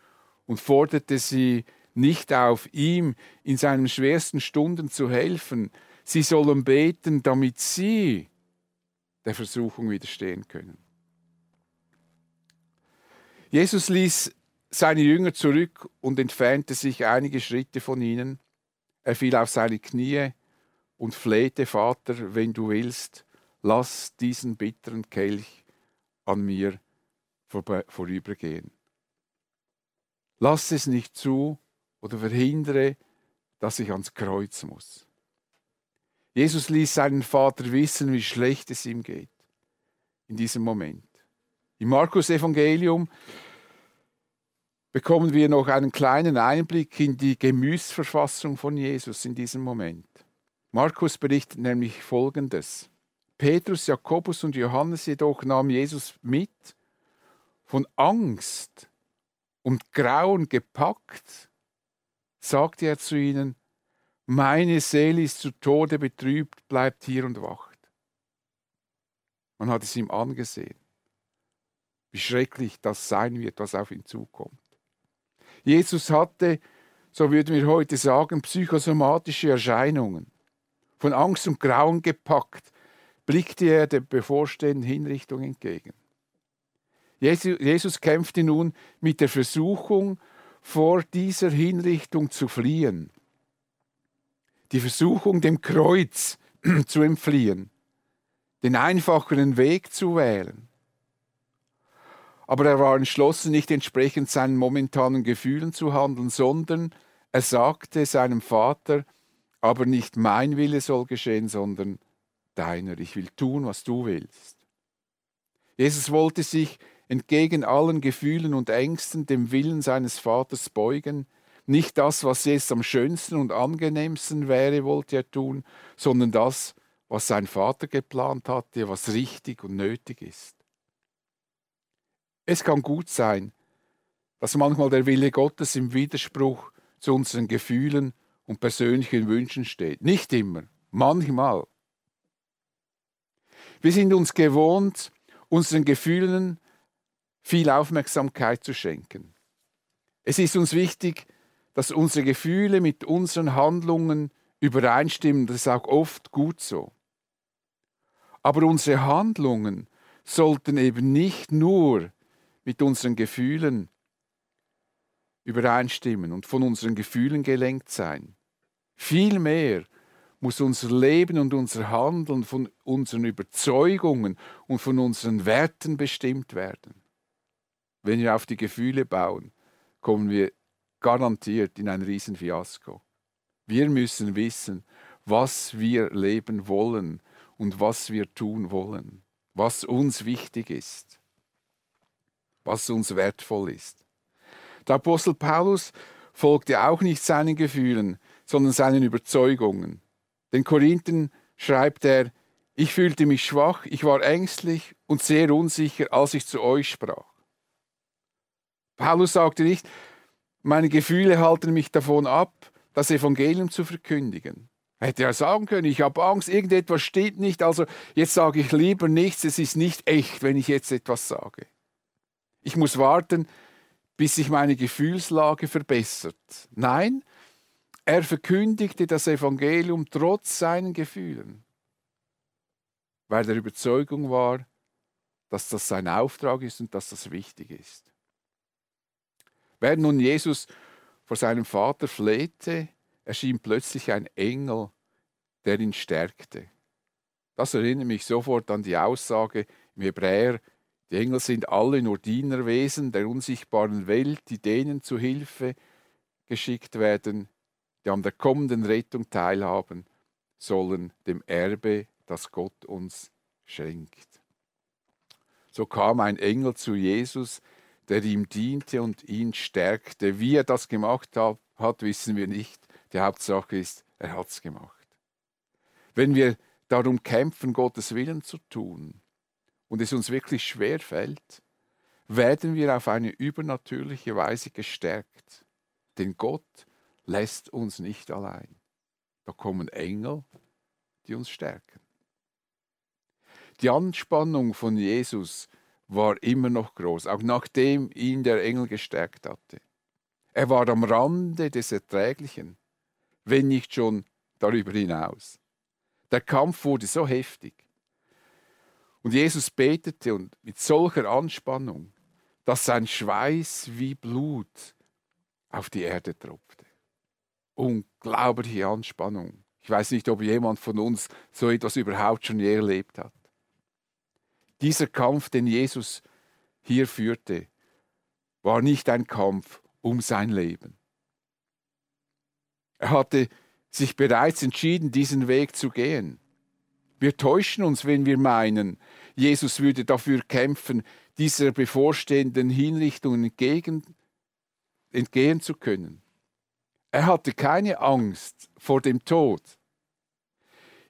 und 0.45 0.59
forderte 0.59 1.17
sie 1.17 1.65
nicht 1.95 2.31
auf, 2.31 2.71
ihm 2.71 3.15
in 3.43 3.57
seinen 3.57 3.89
schwersten 3.89 4.39
Stunden 4.39 4.89
zu 4.89 5.09
helfen. 5.09 5.71
Sie 6.03 6.21
sollen 6.21 6.63
beten, 6.63 7.23
damit 7.23 7.59
sie 7.59 8.29
der 9.25 9.35
Versuchung 9.35 9.89
widerstehen 9.89 10.47
können. 10.47 10.77
Jesus 13.49 13.89
ließ 13.89 14.33
seine 14.69 15.01
Jünger 15.01 15.33
zurück 15.33 15.89
und 16.01 16.19
entfernte 16.19 16.73
sich 16.73 17.05
einige 17.05 17.39
Schritte 17.39 17.79
von 17.79 18.01
ihnen. 18.01 18.39
Er 19.03 19.15
fiel 19.15 19.35
auf 19.35 19.49
seine 19.49 19.79
Knie 19.79 20.33
und 21.03 21.13
flehte, 21.13 21.65
Vater, 21.65 22.33
wenn 22.33 22.53
du 22.53 22.69
willst, 22.69 23.25
lass 23.62 24.15
diesen 24.15 24.55
bitteren 24.55 25.10
Kelch 25.10 25.65
an 26.24 26.39
mir 26.45 26.79
vorübergehen. 27.50 28.72
Lass 30.39 30.72
es 30.72 30.88
nicht 30.88 31.17
zu 31.17 31.60
oder 32.00 32.19
verhindere, 32.19 32.95
dass 33.60 33.79
ich 33.79 33.91
ans 33.91 34.13
Kreuz 34.13 34.63
muss. 34.63 35.05
Jesus 36.36 36.69
ließ 36.69 36.93
seinen 36.93 37.22
Vater 37.22 37.69
wissen, 37.74 38.13
wie 38.13 38.24
schlecht 38.24 38.72
es 38.72 38.86
ihm 38.86 39.03
geht 39.03 39.29
in 40.29 40.38
diesem 40.38 40.62
Moment. 40.62 41.10
Im 41.79 41.89
Markus 41.89 42.29
Evangelium 42.29 43.10
bekommen 44.93 45.33
wir 45.33 45.50
noch 45.50 45.67
einen 45.67 45.91
kleinen 45.91 46.38
Einblick 46.38 46.98
in 47.01 47.17
die 47.17 47.38
Gemütsverfassung 47.38 48.55
von 48.55 48.77
Jesus 48.77 49.25
in 49.25 49.36
diesem 49.36 49.63
Moment. 49.63 50.07
Markus 50.75 51.19
berichtet 51.19 51.59
nämlich 51.59 52.01
Folgendes. 52.01 52.89
Petrus, 53.37 53.85
Jakobus 53.85 54.43
und 54.43 54.55
Johannes 54.55 55.05
jedoch 55.05 55.43
nahmen 55.43 55.69
Jesus 55.69 56.15
mit, 56.23 56.75
von 57.63 57.87
Angst 57.95 58.89
und 59.61 59.91
Grauen 59.91 60.49
gepackt, 60.49 61.51
sagte 62.39 62.87
er 62.87 62.97
zu 62.97 63.15
ihnen, 63.15 63.55
meine 64.25 64.81
Seele 64.81 65.21
ist 65.21 65.41
zu 65.41 65.51
Tode 65.51 65.99
betrübt, 65.99 66.67
bleibt 66.67 67.03
hier 67.03 67.25
und 67.25 67.39
wacht. 67.39 67.77
Man 69.59 69.69
hat 69.69 69.83
es 69.83 69.95
ihm 69.95 70.09
angesehen, 70.09 70.79
wie 72.09 72.17
schrecklich 72.17 72.81
das 72.81 73.07
sein 73.07 73.39
wird, 73.39 73.59
was 73.59 73.75
auf 73.75 73.91
ihn 73.91 74.05
zukommt. 74.05 74.59
Jesus 75.63 76.09
hatte, 76.09 76.59
so 77.11 77.31
würden 77.31 77.55
wir 77.55 77.67
heute 77.67 77.95
sagen, 77.95 78.41
psychosomatische 78.41 79.51
Erscheinungen. 79.51 80.32
Von 81.03 81.12
Angst 81.12 81.50
und 81.50 81.60
Grauen 81.60 82.01
gepackt, 82.01 82.72
blickte 83.25 83.65
er 83.65 83.88
der 83.88 84.00
bevorstehenden 84.00 84.83
Hinrichtung 84.83 85.43
entgegen. 85.43 85.91
Jesus 87.19 88.00
kämpfte 88.00 88.41
nun 88.41 88.72
mit 89.01 89.19
der 89.19 89.27
Versuchung, 89.27 90.17
vor 90.62 91.03
dieser 91.03 91.50
Hinrichtung 91.50 92.31
zu 92.31 92.48
fliehen. 92.48 93.12
Die 94.72 94.79
Versuchung, 94.79 95.41
dem 95.41 95.60
Kreuz 95.60 96.38
zu 96.88 97.01
entfliehen, 97.01 97.69
den 98.63 98.77
einfacheren 98.77 99.57
Weg 99.57 99.91
zu 99.91 100.15
wählen. 100.15 100.69
Aber 102.48 102.65
er 102.65 102.79
war 102.79 102.95
entschlossen, 102.95 103.51
nicht 103.51 103.72
entsprechend 103.72 104.29
seinen 104.29 104.55
momentanen 104.55 105.24
Gefühlen 105.24 105.74
zu 105.74 105.91
handeln, 105.91 106.29
sondern 106.29 106.95
er 107.33 107.41
sagte 107.41 108.05
seinem 108.05 108.39
Vater, 108.39 109.03
aber 109.63 109.86
nicht 109.86 110.17
mein 110.17 110.58
Wille 110.58 110.82
soll 110.82 111.05
geschehen, 111.05 111.48
sondern 111.48 111.98
deiner. 112.53 113.00
Ich 113.00 113.15
will 113.15 113.29
tun, 113.38 113.65
was 113.65 113.86
du 113.86 114.05
willst. 114.05 114.58
Jesus 115.77 116.12
wollte 116.12 116.43
sich 116.43 116.79
entgegen 117.08 117.63
allen 117.63 118.01
Gefühlen 118.01 118.55
und 118.55 118.70
Ängsten 118.70 119.25
dem 119.25 119.53
Willen 119.53 119.82
seines 119.82 120.20
Vaters 120.20 120.70
beugen. 120.70 121.27
Nicht 121.65 121.98
das, 121.98 122.25
was 122.25 122.43
jetzt 122.43 122.74
am 122.74 122.84
schönsten 122.84 123.38
und 123.38 123.53
angenehmsten 123.53 124.50
wäre, 124.50 124.84
wollte 124.84 125.15
er 125.15 125.32
tun, 125.32 125.63
sondern 125.96 126.32
das, 126.32 126.75
was 127.08 127.27
sein 127.27 127.48
Vater 127.48 127.88
geplant 127.88 128.50
hatte, 128.50 128.89
was 128.89 129.13
richtig 129.13 129.63
und 129.63 129.77
nötig 129.77 130.22
ist. 130.22 130.58
Es 132.46 132.65
kann 132.65 132.82
gut 132.82 133.08
sein, 133.08 133.53
dass 134.41 134.58
manchmal 134.58 134.89
der 134.89 135.05
Wille 135.05 135.32
Gottes 135.32 135.77
im 135.77 135.93
Widerspruch 135.93 136.74
zu 137.00 137.15
unseren 137.15 137.48
Gefühlen 137.48 138.13
und 138.45 138.59
persönlichen 138.59 139.27
Wünschen 139.27 139.65
steht. 139.65 140.01
Nicht 140.01 140.33
immer, 140.33 140.63
manchmal. 140.91 141.65
Wir 143.81 143.91
sind 143.91 144.13
uns 144.13 144.33
gewohnt, 144.33 145.12
unseren 145.50 145.85
Gefühlen 145.85 146.59
viel 147.41 147.69
Aufmerksamkeit 147.69 148.63
zu 148.63 148.73
schenken. 148.73 149.33
Es 150.23 150.39
ist 150.39 150.55
uns 150.55 150.73
wichtig, 150.73 151.25
dass 151.73 151.91
unsere 151.91 152.25
Gefühle 152.25 152.81
mit 152.81 153.03
unseren 153.03 153.55
Handlungen 153.55 154.31
übereinstimmen. 154.59 155.47
Das 155.47 155.57
ist 155.57 155.67
auch 155.67 155.85
oft 155.85 156.31
gut 156.31 156.62
so. 156.62 156.93
Aber 158.41 158.65
unsere 158.65 159.01
Handlungen 159.01 159.88
sollten 160.23 160.77
eben 160.77 161.12
nicht 161.12 161.51
nur 161.51 162.12
mit 162.63 162.81
unseren 162.81 163.15
Gefühlen 163.15 163.89
übereinstimmen 165.43 166.31
und 166.31 166.45
von 166.45 166.63
unseren 166.63 166.95
Gefühlen 166.95 167.43
gelenkt 167.43 167.89
sein. 167.89 168.35
Vielmehr 168.95 169.83
muss 170.39 170.62
unser 170.62 170.91
Leben 170.91 171.38
und 171.38 171.53
unser 171.53 171.89
Handeln 171.89 172.43
von 172.43 172.69
unseren 172.83 173.25
Überzeugungen 173.25 174.38
und 174.67 174.79
von 174.79 175.00
unseren 175.00 175.45
Werten 175.45 175.97
bestimmt 175.97 176.53
werden. 176.53 177.01
Wenn 178.01 178.19
wir 178.19 178.35
auf 178.35 178.45
die 178.45 178.57
Gefühle 178.57 179.05
bauen, 179.05 179.53
kommen 180.01 180.29
wir 180.29 180.51
garantiert 181.00 181.79
in 181.79 181.88
ein 181.88 182.01
Riesenfiasko. 182.01 183.01
Wir 183.65 183.89
müssen 183.89 184.35
wissen, 184.35 184.83
was 185.25 185.77
wir 185.77 186.09
leben 186.09 186.67
wollen 186.67 187.21
und 187.57 187.79
was 187.79 188.09
wir 188.09 188.33
tun 188.33 188.71
wollen, 188.71 189.23
was 189.53 189.85
uns 189.85 190.25
wichtig 190.25 190.69
ist 190.69 191.19
was 192.63 192.89
uns 192.89 193.15
wertvoll 193.15 193.71
ist. 193.71 194.02
Der 194.87 194.95
Apostel 194.95 195.33
Paulus 195.33 195.91
folgte 196.33 196.83
auch 196.83 197.01
nicht 197.01 197.21
seinen 197.21 197.55
Gefühlen, 197.55 198.17
sondern 198.45 198.73
seinen 198.73 199.03
Überzeugungen. 199.03 200.01
Den 200.51 200.63
Korinthen 200.63 201.31
schreibt 201.55 202.05
er, 202.05 202.31
ich 202.75 202.93
fühlte 202.93 203.25
mich 203.25 203.45
schwach, 203.45 203.85
ich 203.85 204.03
war 204.03 204.23
ängstlich 204.23 204.95
und 205.05 205.21
sehr 205.21 205.53
unsicher, 205.53 206.11
als 206.11 206.33
ich 206.33 206.45
zu 206.45 206.61
euch 206.61 206.89
sprach. 206.89 207.25
Paulus 208.97 209.33
sagte 209.33 209.63
nicht, 209.63 209.87
meine 210.63 210.89
Gefühle 210.89 211.39
halten 211.39 211.73
mich 211.73 211.91
davon 211.91 212.25
ab, 212.25 212.53
das 212.93 213.11
Evangelium 213.11 213.69
zu 213.69 213.85
verkündigen. 213.85 214.69
Er 214.99 215.07
hätte 215.07 215.23
ja 215.23 215.33
sagen 215.33 215.65
können, 215.65 215.85
ich 215.85 216.01
habe 216.01 216.23
Angst, 216.23 216.47
irgendetwas 216.47 217.01
steht 217.01 217.37
nicht, 217.37 217.61
also 217.61 217.85
jetzt 218.15 218.33
sage 218.33 218.61
ich 218.61 218.71
lieber 218.71 219.09
nichts, 219.09 219.43
es 219.43 219.59
ist 219.59 219.75
nicht 219.75 220.07
echt, 220.07 220.41
wenn 220.41 220.55
ich 220.55 220.67
jetzt 220.67 220.91
etwas 220.91 221.27
sage. 221.27 221.67
Ich 222.61 222.77
muss 222.77 222.97
warten, 222.97 223.47
bis 224.17 224.36
sich 224.36 224.50
meine 224.50 224.75
Gefühlslage 224.75 225.67
verbessert. 225.67 226.36
Nein, 226.72 227.24
er 228.05 228.24
verkündigte 228.24 229.08
das 229.08 229.27
Evangelium 229.27 230.05
trotz 230.10 230.60
seinen 230.60 230.93
Gefühlen, 230.93 231.63
weil 233.27 233.46
der 233.46 233.55
Überzeugung 233.55 234.29
war, 234.29 234.65
dass 235.50 235.70
das 235.70 235.88
sein 235.88 236.08
Auftrag 236.08 236.62
ist 236.63 236.79
und 236.82 236.93
dass 236.93 237.10
das 237.10 237.32
wichtig 237.32 237.72
ist. 237.72 238.12
Während 239.79 240.01
nun 240.01 240.20
Jesus 240.20 240.67
vor 241.25 241.38
seinem 241.38 241.65
Vater 241.65 242.08
flehte, 242.08 242.89
erschien 243.25 243.60
plötzlich 243.60 244.12
ein 244.12 244.27
Engel, 244.36 244.89
der 245.65 245.79
ihn 245.79 245.93
stärkte. 245.93 246.67
Das 247.55 247.74
erinnert 247.74 248.08
mich 248.08 248.25
sofort 248.25 248.70
an 248.72 248.84
die 248.84 248.98
Aussage 248.98 249.65
im 249.96 250.01
Hebräer 250.01 250.60
die 251.12 251.17
Engel 251.17 251.39
sind 251.39 251.69
alle 251.69 252.01
nur 252.01 252.17
Dienerwesen 252.17 253.12
der 253.12 253.27
unsichtbaren 253.27 254.07
Welt, 254.07 254.41
die 254.50 254.60
denen 254.60 255.03
zu 255.03 255.19
Hilfe 255.19 255.75
geschickt 256.48 256.98
werden, 256.98 257.50
die 258.03 258.10
an 258.10 258.24
der 258.24 258.31
kommenden 258.31 258.86
Rettung 258.86 259.29
teilhaben 259.29 260.05
sollen, 260.57 261.13
dem 261.27 261.43
Erbe, 261.45 262.07
das 262.25 262.51
Gott 262.51 262.86
uns 262.86 263.31
schenkt. 263.65 264.41
So 265.72 265.86
kam 265.86 266.19
ein 266.19 266.38
Engel 266.38 266.74
zu 266.75 266.95
Jesus, 266.95 267.62
der 268.07 268.24
ihm 268.24 268.50
diente 268.50 269.01
und 269.01 269.24
ihn 269.24 269.53
stärkte. 269.53 270.39
Wie 270.39 270.55
er 270.55 270.63
das 270.63 270.88
gemacht 270.88 271.36
hat, 271.36 272.01
wissen 272.01 272.36
wir 272.36 272.48
nicht. 272.48 272.88
Die 273.12 273.19
Hauptsache 273.19 273.77
ist, 273.77 274.05
er 274.19 274.33
hat 274.33 274.50
es 274.50 274.62
gemacht. 274.62 275.07
wenn 276.15 276.36
wir 276.36 276.57
darum 276.88 277.24
kämpfen, 277.24 277.74
Gottes 277.74 278.13
Willen 278.13 278.43
zu 278.43 278.57
tun 278.69 279.22
und 279.93 280.01
es 280.01 280.12
uns 280.12 280.31
wirklich 280.31 280.63
schwer 280.63 281.00
fällt, 281.00 281.62
werden 282.27 282.73
wir 282.73 282.97
auf 282.97 283.07
eine 283.07 283.29
übernatürliche 283.29 284.35
Weise 284.35 284.71
gestärkt. 284.71 285.63
Denn 286.17 286.35
Gott 286.35 286.88
lässt 287.27 287.69
uns 287.69 288.00
nicht 288.00 288.31
allein. 288.31 288.75
Da 289.45 289.51
kommen 289.51 289.89
Engel, 289.89 290.43
die 291.27 291.35
uns 291.35 291.47
stärken. 291.47 292.00
Die 293.81 293.89
Anspannung 293.91 294.73
von 294.73 294.97
Jesus 294.97 295.69
war 296.07 296.41
immer 296.41 296.71
noch 296.71 296.95
groß, 296.95 297.27
auch 297.27 297.43
nachdem 297.43 298.09
ihn 298.15 298.41
der 298.41 298.63
Engel 298.63 298.88
gestärkt 298.88 299.45
hatte. 299.45 299.79
Er 300.53 300.71
war 300.71 300.89
am 300.89 301.03
Rande 301.03 301.69
des 301.69 301.91
Erträglichen, 301.91 302.77
wenn 303.45 303.67
nicht 303.67 303.93
schon 303.93 304.25
darüber 304.57 304.91
hinaus. 304.91 305.59
Der 306.31 306.41
Kampf 306.41 306.83
wurde 306.83 307.05
so 307.05 307.27
heftig. 307.27 307.82
Und 309.23 309.33
Jesus 309.33 309.71
betete 309.71 310.35
und 310.35 310.53
mit 310.61 310.77
solcher 310.77 311.29
Anspannung, 311.29 312.13
dass 312.65 312.85
sein 312.85 313.07
Schweiß 313.07 313.89
wie 313.93 314.15
Blut 314.15 314.95
auf 315.69 315.89
die 315.89 316.01
Erde 316.01 316.37
tropfte. 316.37 316.85
Unglaubliche 317.73 318.87
Anspannung. 318.87 319.63
Ich 319.81 319.89
weiß 319.89 320.11
nicht, 320.11 320.29
ob 320.29 320.41
jemand 320.41 320.79
von 320.79 320.99
uns 320.99 321.27
so 321.51 321.69
etwas 321.69 321.95
überhaupt 321.95 322.45
schon 322.45 322.59
je 322.59 322.75
erlebt 322.75 323.17
hat. 323.17 323.33
Dieser 324.81 325.07
Kampf, 325.07 325.49
den 325.49 325.67
Jesus 325.67 326.21
hier 326.81 327.07
führte, 327.07 327.67
war 328.61 328.81
nicht 328.81 329.09
ein 329.09 329.25
Kampf 329.25 329.81
um 330.01 330.21
sein 330.21 330.49
Leben. 330.49 330.97
Er 332.97 333.11
hatte 333.11 333.47
sich 333.89 334.15
bereits 334.15 334.63
entschieden, 334.63 335.11
diesen 335.11 335.47
Weg 335.47 335.75
zu 335.75 335.89
gehen. 335.89 336.39
Wir 337.23 337.37
täuschen 337.37 337.85
uns, 337.85 338.03
wenn 338.03 338.25
wir 338.25 338.37
meinen, 338.37 338.97
Jesus 339.37 339.79
würde 339.79 340.03
dafür 340.03 340.41
kämpfen, 340.41 341.03
dieser 341.37 341.71
bevorstehenden 341.71 342.69
Hinrichtung 342.69 343.45
entgegen, 343.45 344.03
entgehen 345.09 345.61
zu 345.61 345.73
können. 345.73 346.21
Er 347.11 347.27
hatte 347.27 347.53
keine 347.53 348.01
Angst 348.01 348.69
vor 348.77 348.99
dem 348.99 349.23
Tod. 349.23 349.61